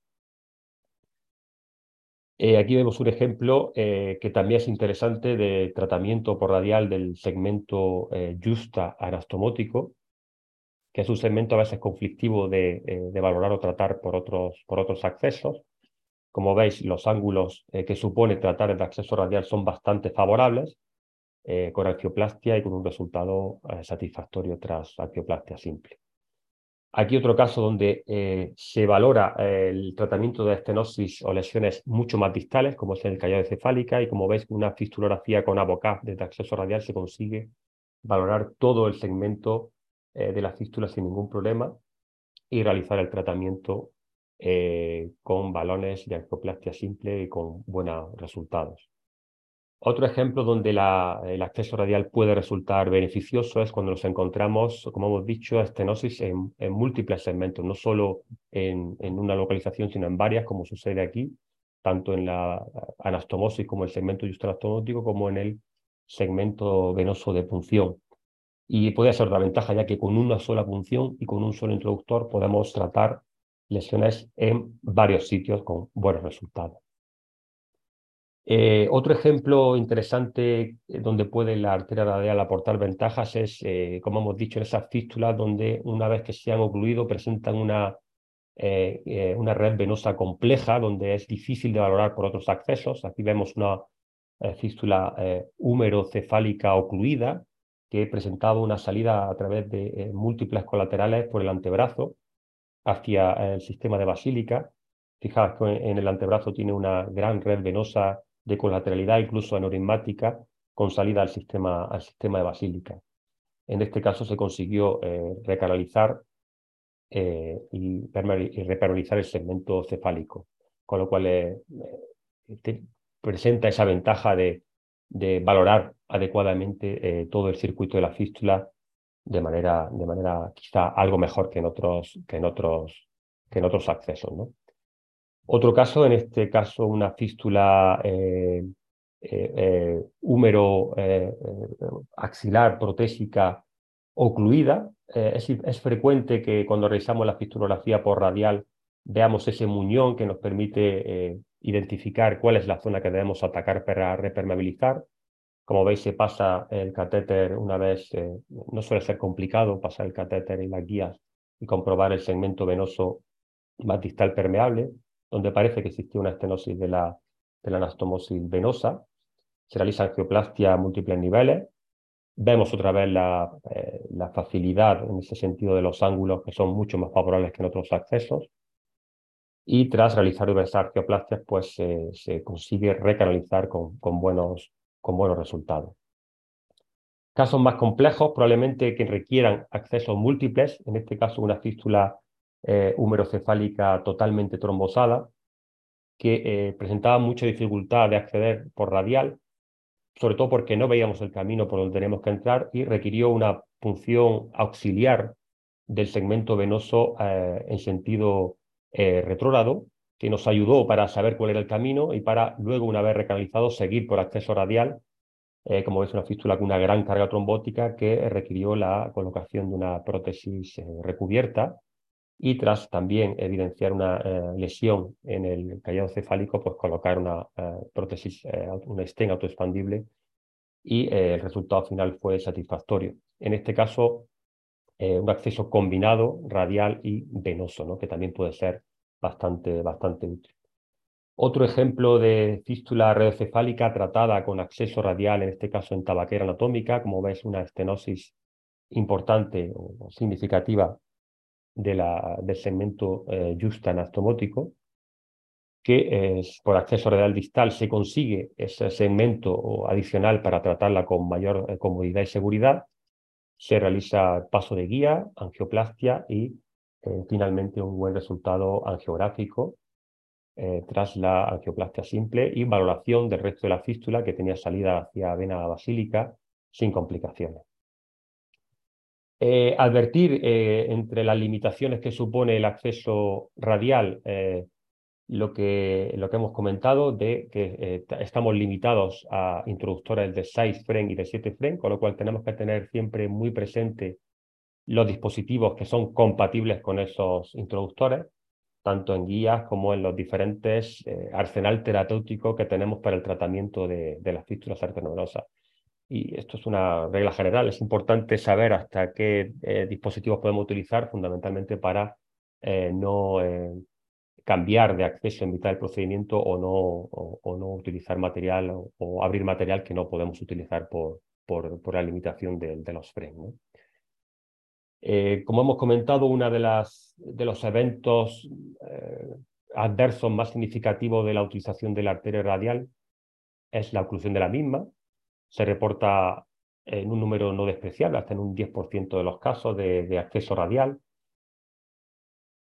[2.37, 7.15] Eh, aquí vemos un ejemplo eh, que también es interesante de tratamiento por radial del
[7.15, 9.93] segmento eh, justa anastomótico,
[10.93, 14.79] que es un segmento a veces conflictivo de, de, valorar o tratar por otros, por
[14.79, 15.61] otros accesos.
[16.31, 20.77] Como veis, los ángulos que supone tratar el acceso radial son bastante favorables,
[21.47, 25.99] eh, con arqueoplastia y con un resultado eh, satisfactorio tras arqueoplastia simple.
[26.97, 32.31] Aquí otro caso donde eh, se valora el tratamiento de estenosis o lesiones mucho más
[32.31, 36.55] distales, como es el callado cefálica, y como veis, una fistulografía con ABOCAP de acceso
[36.55, 37.49] radial se consigue
[38.01, 39.73] valorar todo el segmento
[40.13, 41.75] de la fístula sin ningún problema
[42.49, 43.89] y realizar el tratamiento
[45.21, 48.89] con balones de arqueoplastia simple y con buenos resultados.
[49.87, 55.27] Otro ejemplo donde el acceso radial puede resultar beneficioso es cuando nos encontramos, como hemos
[55.27, 61.03] dicho, estenosis en, múltiples segmentos, no solo en, una localización, sino en varias, como sucede
[61.03, 61.37] aquí,
[61.83, 62.65] tanto en la
[62.97, 64.57] anastomosis como el segmento justo
[65.03, 65.59] como en el
[66.07, 67.97] segmento venoso de punción.
[68.67, 71.73] Y puede ser la ventaja, ya que con una sola punción y con un solo
[71.73, 73.21] introductor podemos tratar
[73.69, 76.84] lesiones en varios sitios con buenos resultados.
[78.47, 84.19] Eh, otro ejemplo interesante eh, donde puede la arteria radial aportar ventajas es, eh, como
[84.19, 87.97] hemos dicho, esas fístulas donde una vez que se han ocluido presentan una,
[89.37, 93.03] una red venosa compleja donde es difícil de valorar por otros accesos.
[93.03, 93.81] Aquí vemos una
[94.55, 95.13] fístula
[95.57, 97.43] húmero-cefálica ocluida
[97.89, 102.15] que presentaba una salida a través de múltiples colaterales por el antebrazo
[102.85, 104.71] hacia el sistema de basílica.
[105.19, 110.39] Fijaos que en el antebrazo tiene una gran red venosa de colateralidad, incluso aneurismática,
[110.73, 112.99] con salida al sistema, al sistema de basílica.
[113.67, 116.21] En este caso se consiguió eh, recanalizar
[117.09, 120.47] eh, y, repermeabilizar el segmento cefálico,
[120.85, 121.57] con lo cual eh,
[123.21, 124.61] presenta esa ventaja de,
[125.09, 128.69] de valorar adecuadamente todo el circuito de la fístula
[129.23, 133.07] de manera, de manera quizá algo mejor que en otros, que en otros,
[133.49, 134.31] que en otros accesos.
[134.31, 134.49] ¿no?
[135.47, 138.01] Otro caso, en este caso una fístula
[140.21, 140.95] húmero
[142.15, 143.63] axilar protésica
[144.15, 144.89] ocluida.
[145.07, 148.65] Es, frecuente que cuando realizamos la fistulografía por radial
[149.03, 154.15] veamos ese muñón que nos permite identificar cuál es la zona que debemos atacar para
[154.15, 155.03] repermeabilizar.
[155.65, 158.37] Como veis, se pasa el catéter una vez, eh,
[158.71, 161.19] no suele ser complicado pasar el catéter y las guías
[161.59, 163.21] y comprobar el segmento venoso
[163.79, 164.91] más distal permeable,
[165.29, 167.17] donde parece que existe una estenosis de la,
[167.63, 169.05] de la anastomosis venosa.
[169.67, 171.67] Se realiza angioplastia a múltiples niveles.
[172.37, 176.73] Vemos otra vez la, eh, la facilidad en ese sentido de los ángulos que son
[176.73, 178.49] mucho más favorables que en otros accesos
[179.65, 185.95] y tras realizar diversas arqueoplastias pues se consigue recanalizar con, con, buenos, con buenos resultados.
[187.33, 192.17] Casos más complejos, probablemente que requieran accesos múltiples, en este caso una fístula
[192.67, 195.29] eh, humerocefálica totalmente trombosada,
[196.17, 199.39] que eh, presentaba mucha dificultad de acceder por radial,
[200.15, 203.61] sobre todo porque no veíamos el camino por donde tenemos que entrar y requirió una
[203.81, 205.35] función auxiliar
[205.87, 208.57] del segmento venoso eh, en sentido
[208.91, 209.85] eh, retrógrado
[210.17, 213.69] que nos ayudó para saber cuál era el camino y para luego, una vez recanalizado,
[213.69, 215.01] seguir por acceso radial,
[215.83, 220.03] como ves, una fístula con una gran carga trombótica que requirió la colocación de una
[220.03, 221.81] prótesis recubierta
[222.37, 224.19] y tras también evidenciar una
[224.55, 227.45] lesión en el callado cefálico, pues colocar una
[227.93, 228.43] prótesis,
[228.85, 230.05] un stent autoexpandible
[230.83, 233.15] y el resultado final fue satisfactorio.
[233.39, 234.27] En este caso,
[234.97, 237.97] eh, un acceso combinado radial y venoso, ¿no?
[237.97, 238.83] que también puede ser
[239.19, 240.55] bastante, bastante útil.
[241.37, 247.01] Otro ejemplo de fístula radiocefálica tratada con acceso radial, en este caso en tabaquera anatómica,
[247.01, 248.33] como ves, una estenosis
[248.91, 250.97] importante o significativa
[251.75, 254.73] de la, del segmento eh, justa anastomótico,
[255.83, 261.77] que por acceso radial distal se consigue ese segmento adicional para tratarla con mayor eh,
[261.77, 262.85] comodidad y seguridad,
[263.57, 266.59] se realiza paso de guía, angioplastia y
[267.03, 269.75] eh, finalmente un buen resultado angiográfico
[270.55, 274.97] eh, tras la angioplastia simple y valoración del resto de la fístula que tenía salida
[274.99, 276.35] hacia vena basílica
[276.71, 277.61] sin complicaciones.
[279.39, 284.21] Eh, advertir entre las limitaciones que supone el acceso radial
[285.27, 290.85] lo que, lo que hemos comentado de que eh, estamos limitados a introductores de 6
[290.85, 294.19] frame y de 7 frame, con lo cual tenemos que tener siempre muy presente
[294.85, 298.27] los dispositivos que son compatibles con esos introductores,
[298.83, 303.87] tanto en guías como en los diferentes eh, arsenal terapéutico que tenemos para el tratamiento
[303.87, 305.43] de, de las fístulas arteriovenosas.
[306.07, 311.09] Y esto es una regla general, es importante saber hasta qué eh, dispositivos podemos utilizar
[311.09, 312.15] fundamentalmente para
[312.93, 313.39] no
[314.45, 319.43] cambiar de acceso en mitad del procedimiento o no, o, no utilizar material o, abrir
[319.43, 323.53] material que no podemos utilizar por, por, la limitación de, de los frames.
[325.01, 326.59] Eh, como hemos comentado, uno de,
[327.17, 328.47] de los eventos
[328.89, 329.35] eh,
[329.73, 332.87] adversos más significativos de la utilización de la arteria radial
[333.71, 334.87] es la oclusión de la misma.
[335.55, 336.45] Se reporta
[336.85, 340.99] en un número no despreciable, hasta en un 10% de los casos de, acceso radial.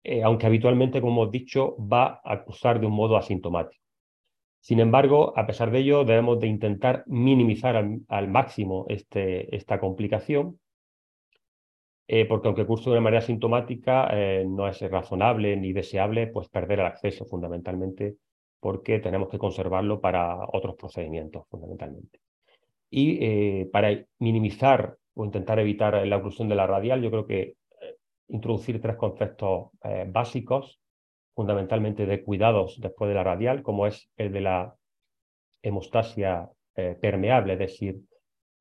[0.02, 3.80] Eh, aunque habitualmente, como hemos dicho, va a acusar de un modo asintomático.
[4.58, 10.58] Sin embargo, a pesar de ello, debemos de intentar minimizar al, máximo este, esta complicación,
[12.08, 16.48] eh, porque aunque curse de una manera asintomática, eh, no es razonable ni deseable pues,
[16.48, 18.16] perder el acceso fundamentalmente,
[18.58, 22.18] porque tenemos que conservarlo para otros procedimientos fundamentalmente.
[22.90, 27.54] Y para minimizar o intentar evitar la oclusión de la radial, yo creo que
[28.30, 30.80] introducir tres conceptos eh, básicos,
[31.34, 34.74] fundamentalmente de cuidados después de la radial, como es el de la
[35.62, 38.00] hemostasia eh, permeable, es decir,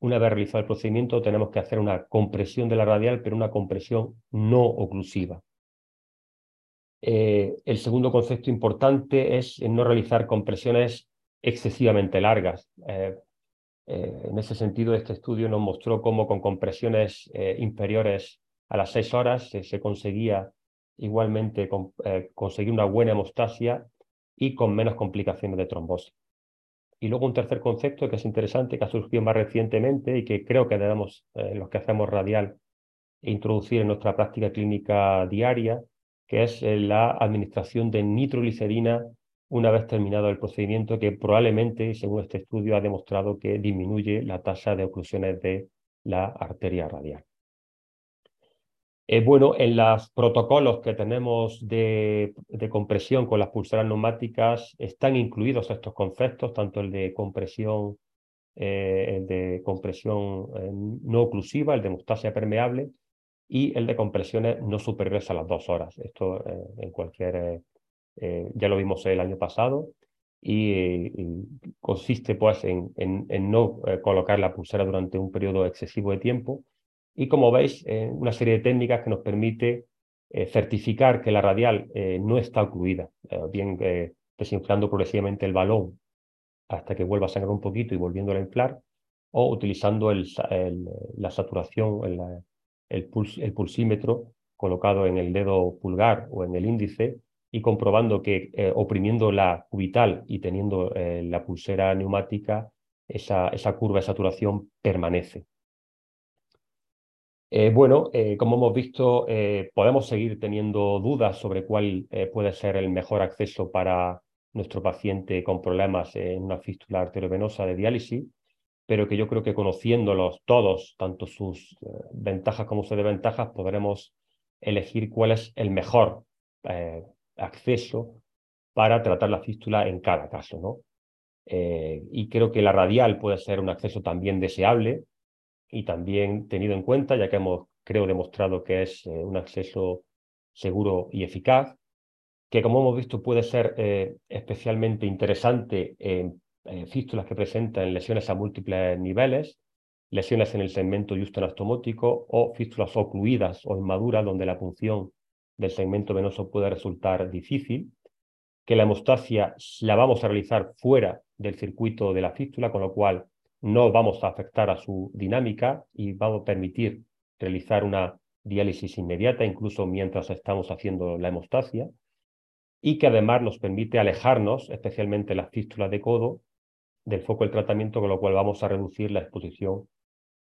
[0.01, 3.51] una vez realizado el procedimiento tenemos que hacer una compresión de la radial, pero una
[3.51, 5.41] compresión no oclusiva.
[7.01, 11.09] Eh, el segundo concepto importante es no realizar compresiones
[11.41, 12.69] excesivamente largas.
[13.89, 19.49] En ese sentido, este estudio nos mostró cómo con compresiones inferiores a las seis horas
[19.49, 20.51] se, conseguía
[20.97, 21.69] igualmente
[22.05, 23.85] eh, conseguir una buena hemostasia
[24.35, 26.13] y con menos complicaciones de trombosis.
[26.99, 30.45] Y luego un tercer concepto que es interesante, que ha surgido más recientemente y que
[30.45, 32.57] creo que debemos, eh, los que hacemos radial,
[33.21, 35.81] introducir en nuestra práctica clínica diaria,
[36.27, 39.03] que es eh, la administración de nitroglicerina
[39.49, 44.41] una vez terminado el procedimiento, que probablemente, según este estudio, ha demostrado que disminuye la
[44.41, 45.67] tasa de oclusiones de
[46.03, 47.23] la arteria radial.
[49.11, 52.35] Eh, bueno, en los protocolos que tenemos de,
[52.69, 57.97] compresión con las pulseras neumáticas están incluidos estos conceptos, tanto el de compresión,
[58.55, 62.91] eh, el de compresión eh, no oclusiva, el de hemostasia permeable
[63.47, 65.97] y el de compresiones no superiores a las dos horas.
[65.97, 66.43] Esto
[66.77, 67.63] en cualquier,
[68.55, 69.89] ya lo vimos el año pasado
[70.41, 71.11] y,
[71.79, 76.63] consiste pues en, en no colocar la pulsera durante un periodo excesivo de tiempo.
[77.19, 79.87] Y como veis, eh, una serie de técnicas que nos permite
[80.29, 83.09] eh, certificar que la radial eh, no está ocluida,
[83.51, 83.77] bien
[84.37, 85.99] desinflando progresivamente el balón
[86.69, 88.79] hasta que vuelva a sangrar un poquito y volviéndolo a inflar,
[89.31, 90.29] o utilizando el,
[91.17, 92.19] la saturación, el,
[92.87, 97.17] el, pulsímetro colocado en el dedo pulgar o en el índice
[97.51, 102.69] y comprobando que oprimiendo la cubital y teniendo la pulsera neumática,
[103.07, 105.45] esa, esa curva de saturación permanece.
[107.51, 112.77] Eh, bueno, eh, como hemos visto, eh, podemos seguir teniendo dudas sobre cuál puede ser
[112.77, 114.21] el mejor acceso para
[114.53, 118.25] nuestro paciente con problemas en una fístula arteriovenosa de diálisis,
[118.85, 121.75] pero que yo creo que conociéndolos todos, tanto sus
[122.11, 124.13] ventajas como sus desventajas, podremos
[124.61, 126.23] elegir cuál es el mejor
[127.39, 128.21] acceso
[128.73, 130.59] para tratar la fístula en cada caso.
[130.59, 130.77] ¿no?
[131.51, 135.05] y creo que la radial puede ser un acceso también deseable,
[135.71, 140.03] y también tenido en cuenta, ya que hemos, creo, demostrado que es eh, un acceso
[140.53, 141.75] seguro y eficaz,
[142.49, 146.41] que como hemos visto puede ser eh, especialmente interesante en
[146.87, 149.57] fístulas que presentan lesiones a múltiples niveles,
[150.11, 155.11] lesiones en el segmento justo anastomótico o fístulas ocluidas o inmaduras donde la punción
[155.59, 157.91] del segmento venoso puede resultar difícil,
[158.65, 162.93] que la hemostasia la vamos a realizar fuera del circuito de la fístula, con lo
[162.93, 163.25] cual
[163.61, 167.03] no vamos a afectar a su dinámica y vamos a permitir
[167.39, 171.89] realizar una diálisis inmediata, incluso mientras estamos haciendo la hemostasia,
[172.81, 176.39] y que además nos permite alejarnos, especialmente las fístulas de codo,
[177.03, 179.89] del foco del tratamiento, con lo cual vamos a reducir la exposición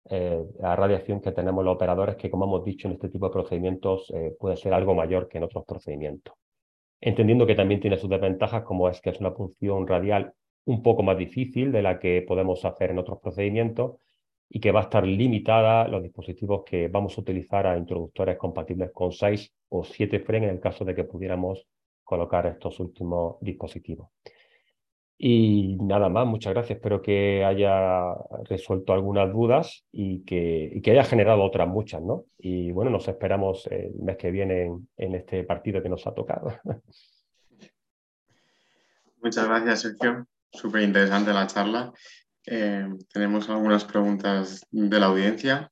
[0.09, 3.33] eh, a radiación que tenemos los operadores, que como hemos dicho en este tipo de
[3.33, 6.33] procedimientos eh, puede ser algo mayor que en otros procedimientos.
[6.99, 10.33] Entendiendo que también tiene sus desventajas, como es que es una punción radial
[10.65, 13.97] un poco más difícil de la que podemos hacer en otros procedimientos
[14.49, 18.91] y que va a estar limitada los dispositivos que vamos a utilizar a introductores compatibles
[18.91, 21.67] con 6 o 7 FREN en el caso de que pudiéramos
[22.03, 24.09] colocar estos últimos dispositivos.
[25.21, 26.77] Y nada más, muchas gracias.
[26.77, 28.15] Espero que haya
[28.45, 32.23] resuelto algunas dudas y que, que haya generado otras muchas, ¿no?
[32.37, 36.13] Y bueno, nos esperamos el mes que viene en, en este partido que nos ha
[36.13, 36.57] tocado.
[39.21, 40.25] Muchas gracias, Sergio.
[40.53, 41.91] Súper interesante la charla.
[42.45, 45.69] Eh, tenemos algunas preguntas de la audiencia.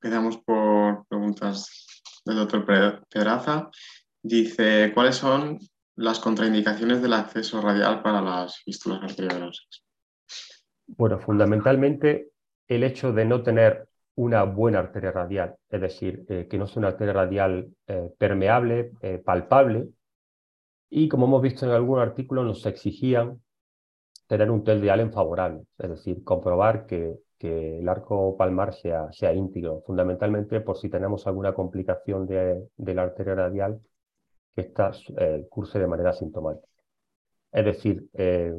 [0.00, 2.64] Empezamos por preguntas del doctor
[3.10, 3.68] Pedraza.
[4.22, 5.58] Dice, ¿cuáles son
[5.98, 9.84] las contraindicaciones del acceso radial para las fístulas arteriovenosas?
[10.86, 12.30] Bueno, fundamentalmente
[12.68, 16.80] el hecho de no tener una buena arteria radial, es decir, eh, que no sea
[16.80, 18.92] una arteria radial eh, permeable,
[19.24, 19.88] palpable,
[20.88, 23.42] y como hemos visto en algún artículo, nos exigían
[24.28, 29.82] tener un test de Allen favorable, es decir, comprobar que, el arco palmar sea, íntegro,
[29.86, 33.80] fundamentalmente por si tenemos alguna complicación de la arteria radial
[34.58, 36.66] que esta eh, curse de manera sintomática.
[37.52, 38.52] Es decir, eh,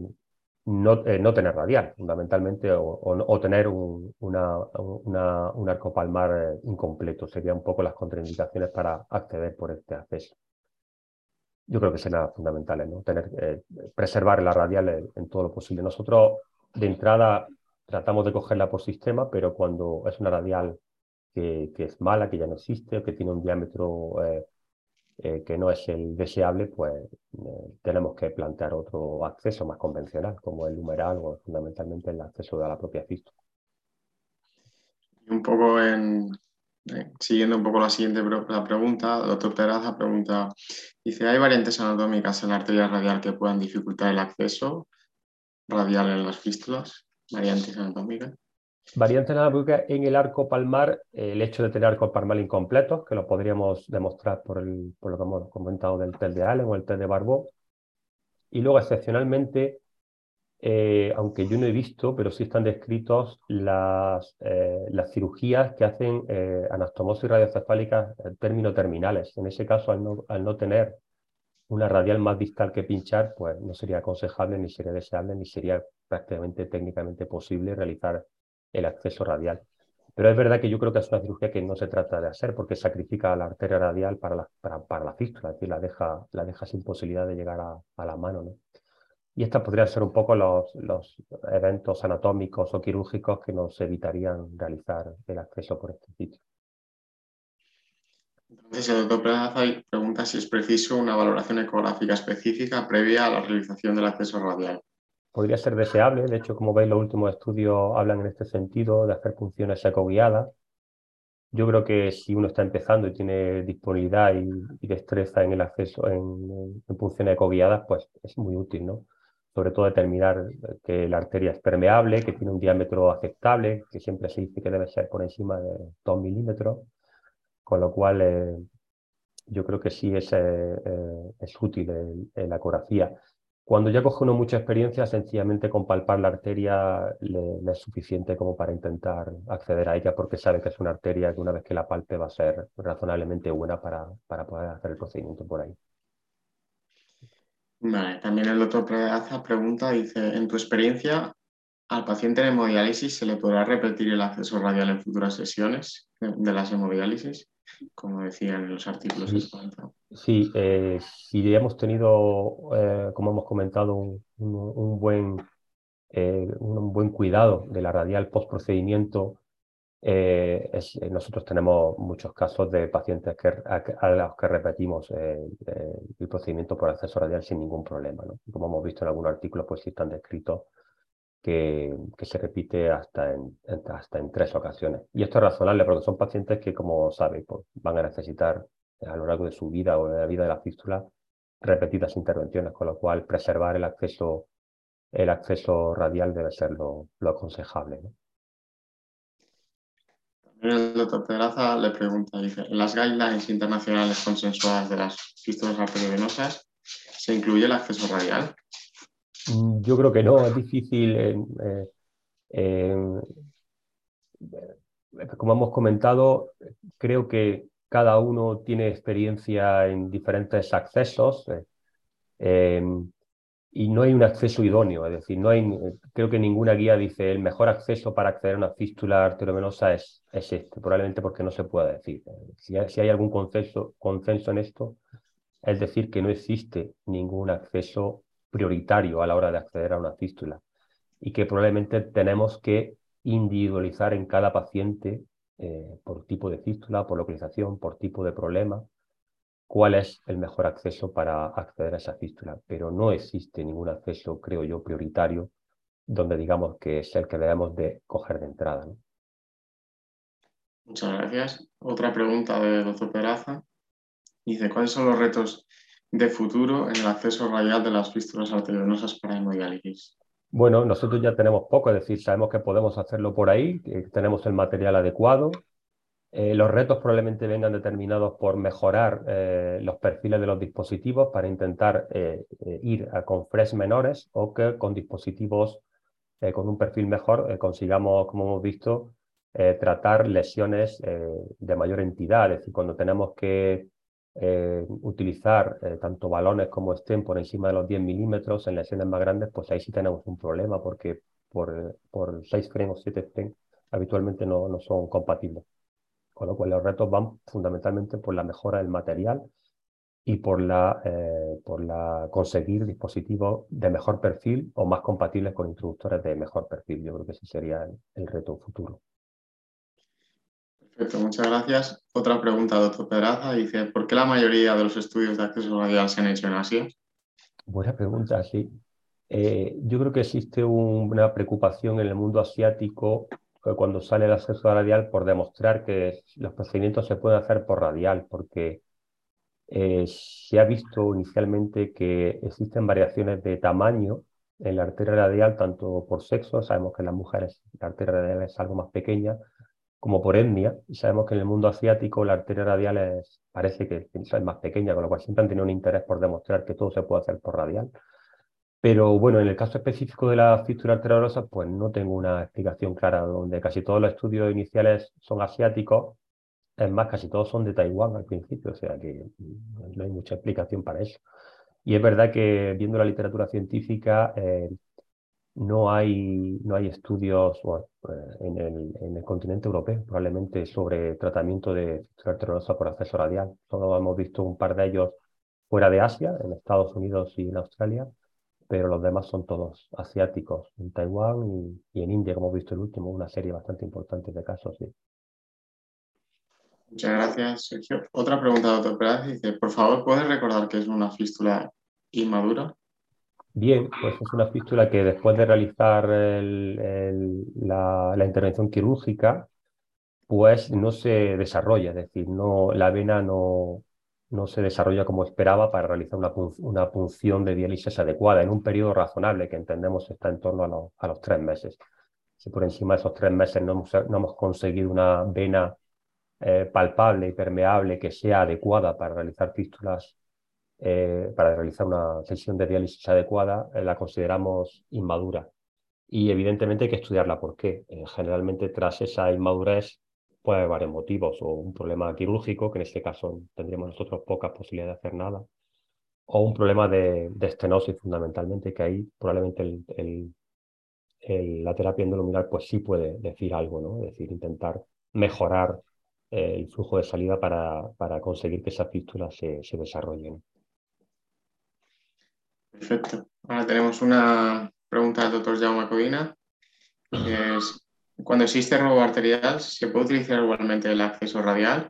[0.66, 4.58] no, eh, no, tener radial, fundamentalmente, o, o, tener un, una,
[5.52, 7.28] un arco palmar incompleto.
[7.28, 10.36] Serían un poco las contraindicaciones para acceder por este acceso
[11.70, 13.02] yo creo que será fundamental, ¿no?
[13.04, 13.62] Tener, eh,
[13.96, 15.84] preservar la radial en, todo lo posible.
[15.84, 16.40] Nosotros,
[16.74, 17.48] de entrada,
[17.86, 20.80] tratamos de cogerla por sistema, pero cuando es una radial
[21.34, 24.46] que, que es mala, que ya no existe, que tiene un diámetro eh,
[25.22, 26.94] eh, que no es el deseable, pues
[27.82, 32.68] tenemos que plantear otro acceso más convencional, como el numeral o fundamentalmente el acceso de
[32.68, 33.38] la propia fístula.
[35.28, 36.32] Un poco en,
[37.20, 40.50] siguiendo un poco la siguiente la pregunta, doctor Peraza pregunta,
[41.04, 44.88] dice, ¿hay variantes anatómicas en la arteria radial que puedan dificultar el acceso
[45.68, 47.06] radial en las fístulas?
[47.32, 48.34] Variantes anatómicas.
[48.96, 53.28] Variantes anatómicas en el arco palmar, el hecho de tener arcos palmar incompletos, que lo
[53.28, 56.86] podríamos demostrar por, el, por lo que hemos comentado del test de Allen o el
[56.86, 57.48] test de Barbeau.
[58.52, 59.82] Y luego, excepcionalmente,
[60.62, 65.86] eh, aunque yo no he visto, pero sí están descritos las, eh, las cirugías que
[65.86, 69.38] hacen eh, anastomosis radiocefálicas en términos terminales.
[69.38, 70.96] En ese caso, al no, al no, tener
[71.70, 75.84] una radial más distal que pinchar, pues no sería aconsejable, ni sería deseable, ni sería
[76.08, 78.26] prácticamente técnicamente posible realizar
[78.74, 79.62] el acceso radial.
[80.16, 82.28] Pero es verdad que yo creo que es una cirugía que no se trata de
[82.28, 85.80] hacer porque sacrifica la arteria radial para la, para, para la fístula, es decir, la
[85.80, 88.42] deja, la deja sin posibilidad de llegar a, la mano.
[88.42, 88.52] ¿no?
[89.36, 91.16] Y estos podrían ser un poco los, los,
[91.54, 96.42] eventos anatómicos o quirúrgicos que nos evitarían realizar el acceso por este sitio.
[98.50, 103.40] Entonces, el doctor Plaza pregunta si es preciso una valoración ecográfica específica previa a la
[103.40, 104.82] realización del acceso radial.
[105.32, 109.14] Podría ser deseable, de hecho, como veis, los últimos estudios hablan en este sentido de
[109.14, 110.50] hacer funciones ecoguiadas.
[111.52, 114.50] Yo creo que si uno está empezando y tiene disponibilidad y,
[114.82, 119.06] y destreza en el acceso en, en funciones ecoguiadas, pues es muy útil, ¿no?
[119.54, 120.48] sobre todo determinar
[120.84, 124.70] que la arteria es permeable, que tiene un diámetro aceptable, que siempre se dice que
[124.70, 125.72] debe ser por encima de
[126.06, 126.80] 2 milímetros,
[127.64, 128.56] con lo cual eh,
[129.48, 130.38] yo creo que sí es, eh,
[130.86, 131.90] eh es útil
[132.36, 133.12] en la ecografía.
[133.70, 138.58] Cuando ya coge uno mucha experiencia, sencillamente con palpar la arteria le, es suficiente como
[138.58, 141.76] para intentar acceder a ella porque sabe que es una arteria que una vez que
[141.76, 145.72] la palpe va a ser razonablemente buena para, para poder hacer el procedimiento por ahí.
[147.82, 151.32] Vale, también el doctor Predaza pregunta, dice, en tu experiencia,
[151.90, 156.54] ¿al paciente en hemodiálisis se le podrá repetir el acceso radial en futuras sesiones de
[156.54, 157.50] las hemodiálisis?
[157.94, 159.50] Como decían en los artículos sí,
[160.12, 165.38] sí eh, si hemos tenido, eh, como hemos comentado, un, un, buen,
[166.12, 169.40] eh, un buen cuidado de la radial post procedimiento
[170.02, 175.12] eh, es, eh, nosotros tenemos muchos casos de pacientes que, a, a los que repetimos
[175.12, 175.46] eh,
[176.20, 178.24] el procedimiento por acceso radial sin ningún problema.
[178.26, 178.40] ¿no?
[178.52, 180.62] Como hemos visto en algún artículo, pues sí están descritos
[181.42, 183.58] que, se repite hasta en,
[183.94, 185.02] hasta en tres ocasiones.
[185.14, 188.66] Y esto es razonable porque son pacientes que, como sabéis, pues, van a necesitar
[189.02, 191.06] a lo largo de su vida o de la vida de la fístula
[191.62, 194.48] repetidas intervenciones, con lo cual preservar el acceso,
[195.12, 198.00] el acceso radial debe ser lo, lo aconsejable.
[198.02, 198.14] ¿no?
[200.62, 206.70] El doctor Pedraza le pregunta, dice, en las guidelines internacionales consensuadas de las fístulas arteriovenosas,
[206.82, 208.54] ¿se incluye el acceso radial?
[209.56, 211.16] Mm, yo creo que no, es difícil.
[211.16, 211.88] Eh,
[212.52, 212.96] eh,
[215.38, 216.52] como hemos comentado,
[216.98, 221.46] creo que cada uno tiene experiencia en diferentes accesos.
[222.40, 222.82] Eh,
[223.72, 225.64] y no hay un acceso idóneo, es decir, no hay,
[226.14, 230.24] creo que ninguna guía dice el mejor acceso para acceder a una fístula arteriovenosa es,
[230.32, 232.24] es este, probablemente porque no se puede decir.
[232.58, 234.98] Si hay, si hay algún consenso, consenso en esto,
[235.62, 240.14] es decir que no existe ningún acceso prioritario a la hora de acceder a una
[240.14, 240.60] fístula
[241.20, 245.24] y que probablemente tenemos que individualizar en cada paciente
[245.58, 248.84] eh, por tipo de fístula, por localización, por tipo de problema,
[249.68, 254.40] cuál es el mejor acceso para acceder a esa fístula, pero no existe ningún acceso,
[254.40, 255.52] creo yo, prioritario
[256.12, 258.88] donde digamos que es el que debemos de coger de entrada.
[260.86, 261.68] Muchas gracias.
[261.78, 263.64] Otra pregunta de doctor Peraza.
[264.44, 265.68] Dice, ¿cuáles son los retos
[266.12, 270.18] de futuro en el acceso radial de las fístulas arteriovenosas para hemodiálisis?
[270.52, 274.46] Bueno, nosotros ya tenemos poco, es decir, sabemos que podemos hacerlo por ahí, que tenemos
[274.48, 275.52] el material adecuado,
[276.32, 281.48] eh, los retos probablemente vengan determinados por mejorar eh, los perfiles de los dispositivos para
[281.48, 285.80] intentar eh, eh ir a, con fresh menores o que con dispositivos
[286.42, 289.14] eh, con un perfil mejor consigamos, como hemos visto,
[289.52, 292.52] tratar lesiones de mayor entidad.
[292.52, 293.88] Es decir, cuando tenemos que
[295.02, 299.50] utilizar tanto balones como estén por encima de los 10 milímetros en lesiones más grandes,
[299.54, 303.54] pues ahí sí tenemos un problema porque por, por 6 frames o 7 frames
[303.92, 305.64] habitualmente no, no son compatibles.
[306.34, 309.44] Con lo cual los retos van fundamentalmente por la mejora del material
[310.26, 315.70] y por la, eh, por la conseguir dispositivos de mejor perfil o más compatibles con
[315.70, 317.04] introductores de mejor perfil.
[317.04, 319.02] Yo creo que ese sería el, el reto futuro.
[321.00, 322.06] Perfecto, muchas gracias.
[322.14, 326.10] Otra pregunta, doctor Pedraza, dice, ¿por qué la mayoría de los estudios de acceso radial
[326.10, 326.88] se han hecho en Asia?
[327.66, 328.70] Buena pregunta, sí.
[329.30, 333.30] Eh, yo creo que existe un, una preocupación en el mundo asiático
[333.78, 338.26] cuando sale el acceso radial por demostrar que los procedimientos se pueden hacer por radial,
[338.30, 338.82] porque
[339.70, 344.24] eh, se ha visto inicialmente que existen variaciones de tamaño
[344.60, 348.44] en la arteria radial, tanto por sexo, sabemos que en las mujeres la arteria radial
[348.44, 349.38] es algo más pequeña,
[350.00, 353.88] como por etnia, y sabemos que en el mundo asiático la arteria radial es, parece
[353.88, 356.74] que es más pequeña, con lo cual siempre han tenido un interés por demostrar que
[356.76, 357.92] todo se puede hacer por radial.
[358.82, 362.96] Pero bueno, en el caso específico de la fístula arteriosa, pues no tengo una explicación
[362.96, 366.16] clara, donde casi todos los estudios iniciales son asiáticos,
[366.78, 369.26] es más, casi todos son de Taiwán al principio, o sea que
[369.96, 371.20] no hay mucha explicación para eso.
[371.84, 374.70] Y es verdad que viendo la literatura científica, eh,
[375.56, 381.74] no hay, no hay estudios eh, en, el, en, el, continente europeo, probablemente sobre tratamiento
[381.74, 383.54] de fístula arteriosa por acceso radial.
[383.70, 385.14] Solo hemos visto un par de ellos
[385.70, 388.08] fuera de Asia, en Estados Unidos y en Australia,
[388.68, 392.82] pero los demás son todos asiáticos, en Taiwán y, en India, como hemos visto el
[392.82, 394.78] último, una serie bastante importante de casos.
[396.90, 398.08] Muchas gracias, Sergio.
[398.12, 399.26] Otra pregunta, doctor Pérez.
[399.26, 401.72] Dice, por favor, ¿puedes recordar qué es una fístula
[402.12, 402.76] inmadura?
[403.54, 409.50] Bien, pues es una fístula que después de realizar la, intervención quirúrgica,
[410.28, 413.84] pues no se desarrolla, es decir, no, la vena no,
[414.30, 418.64] no se desarrolla como esperaba para realizar una, una, punción de diálisis adecuada en un
[418.64, 421.78] periodo razonable que entendemos está en torno a, los, a los tres meses.
[422.38, 425.76] Si por encima de esos tres meses no hemos, no hemos conseguido una vena
[426.40, 430.16] eh, palpable y permeable que sea adecuada para realizar fístulas,
[430.80, 435.50] eh, para realizar una sesión de diálisis adecuada, eh, la consideramos inmadura.
[436.08, 437.84] Y evidentemente hay que estudiarla por qué.
[438.16, 440.00] generalmente tras esa inmadurez
[440.42, 444.52] puede haber varios motivos, o un problema quirúrgico, que en este caso tendríamos nosotros pocas
[444.52, 445.44] posibilidades de hacer nada,
[446.26, 449.64] o un problema de, estenosis fundamentalmente, que ahí probablemente
[451.28, 454.00] la terapia endoluminal pues sí puede decir algo, ¿no?
[454.04, 454.82] Es decir, intentar
[455.14, 455.80] mejorar
[456.32, 460.42] el flujo de salida para, para conseguir que esas fístulas se, se, desarrollen.
[462.72, 463.28] Perfecto.
[463.48, 466.36] Ahora tenemos una pregunta del doctor Jaume Codina.
[467.12, 467.82] Es,
[468.24, 471.90] cuando existe robo arterial, ¿se puede utilizar igualmente el acceso radial?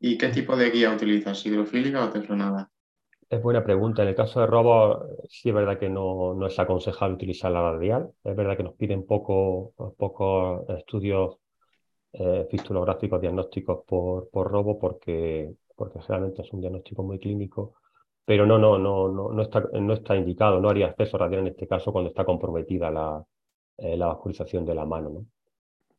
[0.00, 1.44] ¿Y qué tipo de guía utilizas?
[1.44, 2.70] ¿Hidrofílica o teflonada?
[3.28, 4.02] Es buena pregunta.
[4.02, 7.62] En el caso de robo, sí es verdad que no, no es aconsejable utilizar la
[7.62, 8.10] radial.
[8.24, 11.36] Es verdad que nos piden pocos poco estudios
[12.12, 17.74] eh, fistulográficos diagnósticos por, por robo porque, porque generalmente es un diagnóstico muy clínico,
[18.24, 21.48] pero no, no, no, no, no, está, no está indicado, no haría acceso radial en
[21.48, 23.24] este caso cuando está comprometida la,
[23.78, 25.10] eh, la vascularización de la mano.
[25.10, 25.26] ¿no?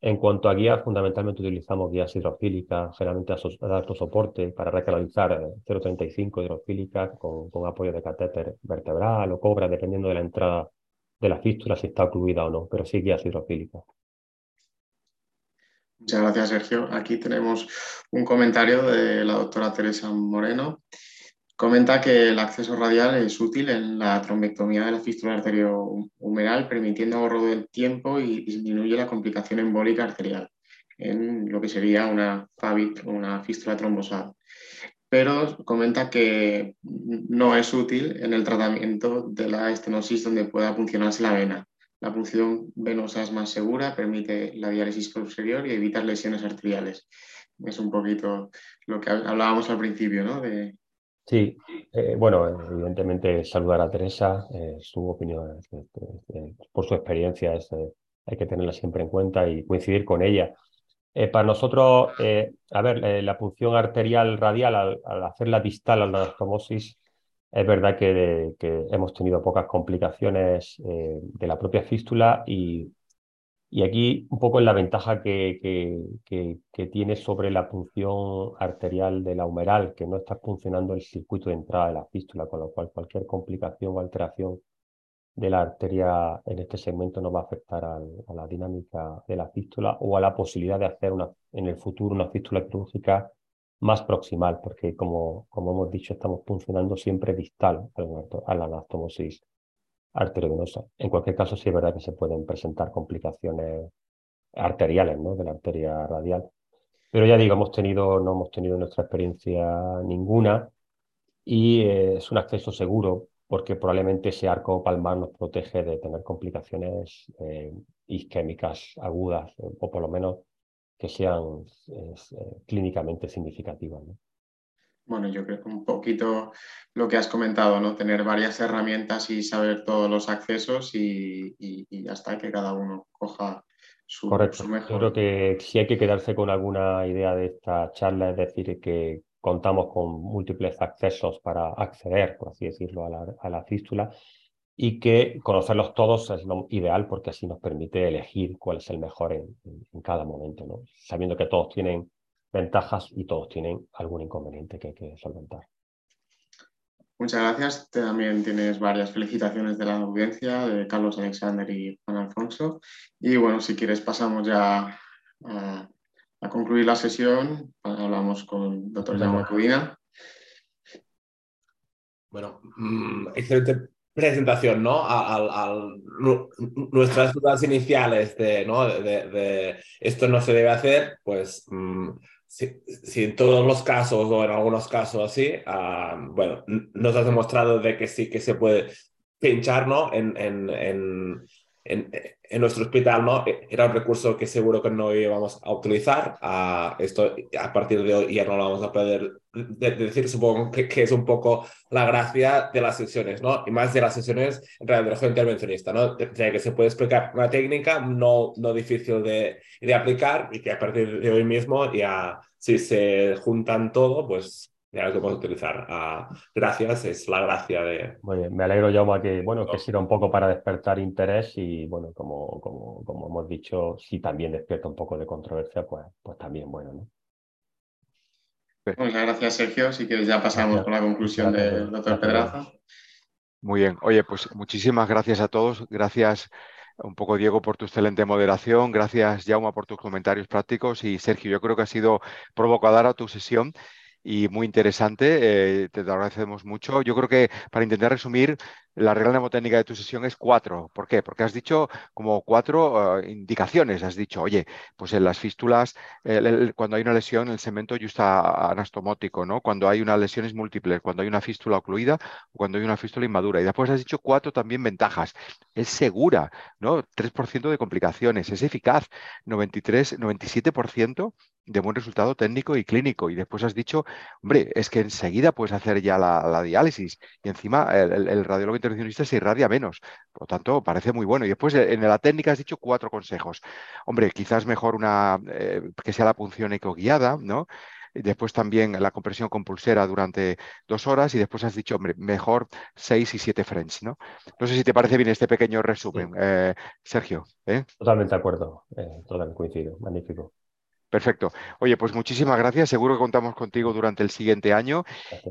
[0.00, 6.40] En cuanto a guías, fundamentalmente utilizamos guías hidrofílicas, generalmente a, alto soporte para recanalizar 0,35
[6.40, 10.68] eh, hidrofílicas con, con, apoyo de catéter vertebral o cobra, dependiendo de la entrada
[11.20, 13.84] de la fístula, si está ocluida o no, pero sí guías hidrofílicas.
[16.00, 16.88] Muchas gracias, Sergio.
[16.90, 17.68] Aquí tenemos
[18.10, 20.82] un comentario de la doctora Teresa Moreno.
[21.62, 27.18] Comenta que el acceso radial es útil en la trombectomía de la fístula arteriohumeral, permitiendo
[27.18, 30.50] ahorro del tiempo y disminuye la complicación embólica arterial
[30.98, 34.32] en lo que sería una FABIT una fístula trombosada.
[35.08, 41.22] Pero comenta que no es útil en el tratamiento de la estenosis donde pueda funcionarse
[41.22, 41.68] la vena,
[42.00, 47.06] la punción venosa es más segura, permite la diálisis posterior y evitar lesiones arteriales.
[47.64, 48.50] Es un poquito
[48.86, 50.42] lo que hablábamos al principio, ¿no?
[51.24, 51.56] Sí,
[51.92, 57.58] eh, bueno, evidentemente saludar a Teresa, eh, su opinión, eh, por su experiencia,
[58.26, 60.54] hay que tenerla siempre en cuenta y coincidir con ella.
[61.32, 62.12] para nosotros,
[62.70, 66.98] a ver, la punción arterial radial al, al hacer la distal a la anastomosis
[67.52, 68.54] es verdad que,
[68.90, 72.90] hemos tenido pocas complicaciones eh, de la propia fístula y,
[73.80, 75.88] aquí un poco es la ventaja que,
[76.92, 81.56] tiene sobre la punción arterial de la humeral, que no está funcionando el circuito de
[81.56, 84.60] entrada de la fístula, con lo cual cualquier complicación o alteración
[85.34, 89.48] de la arteria en este segmento no va a afectar a la dinámica de la
[89.48, 93.30] fístula o a la posibilidad de hacer una, en el futuro una fístula quirúrgica
[93.80, 97.88] más proximal, porque como, como hemos dicho, estamos funcionando siempre distal
[98.46, 99.42] a la anastomosis
[100.14, 100.84] arteriovenosa.
[100.98, 103.90] En cualquier caso, sí es verdad que se pueden presentar complicaciones
[104.54, 105.34] arteriales ¿no?
[105.36, 106.50] de la arteria radial.
[107.10, 110.70] Pero ya digo, hemos tenido, no hemos tenido nuestra experiencia ninguna
[111.44, 116.22] y eh, es un acceso seguro porque probablemente ese arco palmar nos protege de tener
[116.22, 117.72] complicaciones eh,
[118.06, 120.38] isquémicas agudas o por lo menos
[120.96, 122.14] que sean eh,
[122.66, 124.02] clínicamente significativas.
[125.04, 126.52] Bueno, yo creo que un poquito
[126.94, 127.96] lo que has comentado, ¿no?
[127.96, 133.06] Tener varias herramientas y saber todos los accesos y, y, ya está, que cada uno
[133.10, 133.64] coja
[134.06, 134.64] su, Correcto.
[134.68, 134.90] mejor.
[134.90, 138.80] Yo creo que si hay que quedarse con alguna idea de esta charla, es decir,
[138.80, 144.10] que contamos con múltiples accesos para acceder, por así decirlo, a la, a la fístula
[144.76, 148.98] y que conocerlos todos es lo ideal porque así nos permite elegir cuál es el
[148.98, 149.56] mejor en,
[150.02, 150.80] cada momento, ¿no?
[150.96, 152.10] sabiendo que todos tienen
[152.52, 155.66] ventajas y todos tienen algún inconveniente que hay que solventar.
[157.18, 157.90] Muchas gracias.
[157.90, 162.80] También tienes varias felicitaciones de la audiencia, de Carlos Alexander y Juan Alfonso.
[163.20, 164.98] Y bueno, si quieres pasamos ya
[165.44, 165.88] a,
[166.50, 167.72] concluir la sesión.
[167.84, 169.96] Hablamos con el doctor Jaume Cudina.
[172.28, 175.02] Bueno, mm, excelente presentación, ¿no?
[175.04, 175.78] A,
[176.90, 178.88] nuestras dudas iniciales de, ¿no?
[178.88, 181.66] De, esto no se debe hacer, pues
[182.52, 187.78] si, en todos los casos o en algunos casos así, ah, bueno, nos has demostrado
[187.78, 188.90] de que sí que se puede
[189.38, 190.12] pinchar, ¿no?
[190.12, 191.46] En, en,
[191.84, 192.10] en,
[192.60, 193.44] nuestro hospital, ¿no?
[193.46, 196.36] E, era un recurso que seguro que no íbamos a utilizar.
[196.40, 200.28] A esto a partir de hoy ya no lo vamos a poder decir.
[200.28, 203.64] Supongo que, que, es un poco la gracia de las sesiones, ¿no?
[203.66, 206.14] Y más de las sesiones en radiología intervencionista, ¿no?
[206.14, 210.72] De, que se puede explicar una técnica no, no difícil de, de aplicar y que
[210.72, 215.38] a partir de hoy mismo ya si se juntan todo, pues ya lo que podemos
[215.38, 215.86] utilizar.
[215.88, 218.18] Ah, gracias, es la gracia de...
[218.22, 221.86] Muy bien, me alegro, Jaume, que, bueno, que sirva un poco para despertar interés y,
[221.86, 226.36] bueno, como, como, como hemos dicho, si también despierta un poco de controversia, pues, pues
[226.36, 227.08] también bueno, ¿no?
[228.98, 229.92] Muchas gracias, Sergio.
[229.92, 232.66] Si quieres ya pasamos con la conclusión del doctor Pedraza.
[233.60, 233.96] Muy bien.
[234.02, 235.86] Oye, pues muchísimas gracias a todos.
[235.88, 236.50] Gracias
[236.98, 238.90] un poco, Diego, por tu excelente moderación.
[238.90, 241.04] Gracias, Jauma, por tus comentarios prácticos.
[241.04, 242.20] Y Sergio, yo creo que ha sido
[242.54, 243.72] provocadora tu sesión
[244.22, 245.84] y muy interesante.
[245.84, 247.02] Eh, te agradecemos mucho.
[247.02, 248.56] Yo creo que para intentar resumir,
[248.94, 250.90] la regla mnemotécnica de tu sesión es cuatro.
[250.94, 251.22] ¿Por qué?
[251.22, 254.02] Porque has dicho como cuatro eh, indicaciones.
[254.02, 254.66] Has dicho, oye,
[254.96, 255.94] pues en las fístulas,
[256.74, 259.60] cuando hay una lesión, el cemento ya está anastomótico, ¿no?
[259.60, 262.18] Cuando hay unas lesiones múltiples, cuando hay una fístula ocluida
[262.52, 263.60] o cuando hay una fístula inmadura.
[263.60, 265.32] Y después has dicho cuatro también ventajas.
[265.74, 267.02] Es segura, ¿no?
[267.14, 268.50] 3% de complicaciones.
[268.50, 269.08] Es eficaz.
[269.44, 271.34] 93, 97%
[271.66, 273.30] de buen resultado técnico y clínico.
[273.30, 274.04] Y después has dicho,
[274.42, 279.36] hombre, es que enseguida puedes hacer ya la, diálisis y encima el, radiólogo intervencionista se
[279.36, 280.00] irradia menos.
[280.32, 281.44] Por lo tanto, parece muy bueno.
[281.44, 283.60] Y después en la técnica has dicho cuatro consejos.
[284.06, 287.66] Hombre, quizás mejor una eh, que sea la punción ecoguiada, ¿no?
[288.14, 292.14] Y después también la compresión con pulsera durante dos horas y después has dicho, hombre,
[292.18, 294.18] mejor seis y siete French, ¿no?
[294.60, 297.44] No sé si te parece bien este pequeño resumen, eh, Sergio.
[297.64, 297.84] ¿eh?
[297.98, 298.84] Totalmente de acuerdo,
[299.26, 300.52] totalmente coincido, magnífico.
[301.12, 301.52] Perfecto.
[301.78, 302.88] Oye, pues muchísimas gracias.
[302.88, 305.04] Seguro que contamos contigo durante el siguiente año.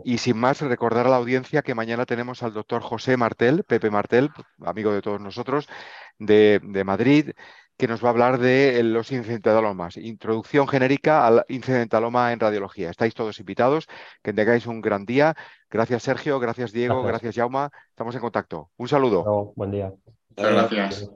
[0.03, 3.91] Y sin más, recordar a la audiencia que mañana tenemos al doctor José Martel, Pepe
[3.91, 4.32] Martel,
[4.66, 5.70] amigo de todos nosotros,
[6.18, 7.34] de, Madrid,
[7.78, 9.97] que nos va a hablar de los incidentalomas.
[9.97, 12.89] Introducción genérica al incidentaloma en radiología.
[12.89, 13.88] Estáis todos invitados.
[14.24, 15.36] Que tengáis un gran día.
[15.70, 16.39] Gracias, Sergio.
[16.39, 17.03] Gracias, Diego.
[17.03, 17.70] Gracias, Jauma.
[17.89, 18.72] Estamos en contacto.
[18.78, 19.53] Un saludo.
[19.55, 19.93] buen día.
[20.30, 21.12] Muchas gracias.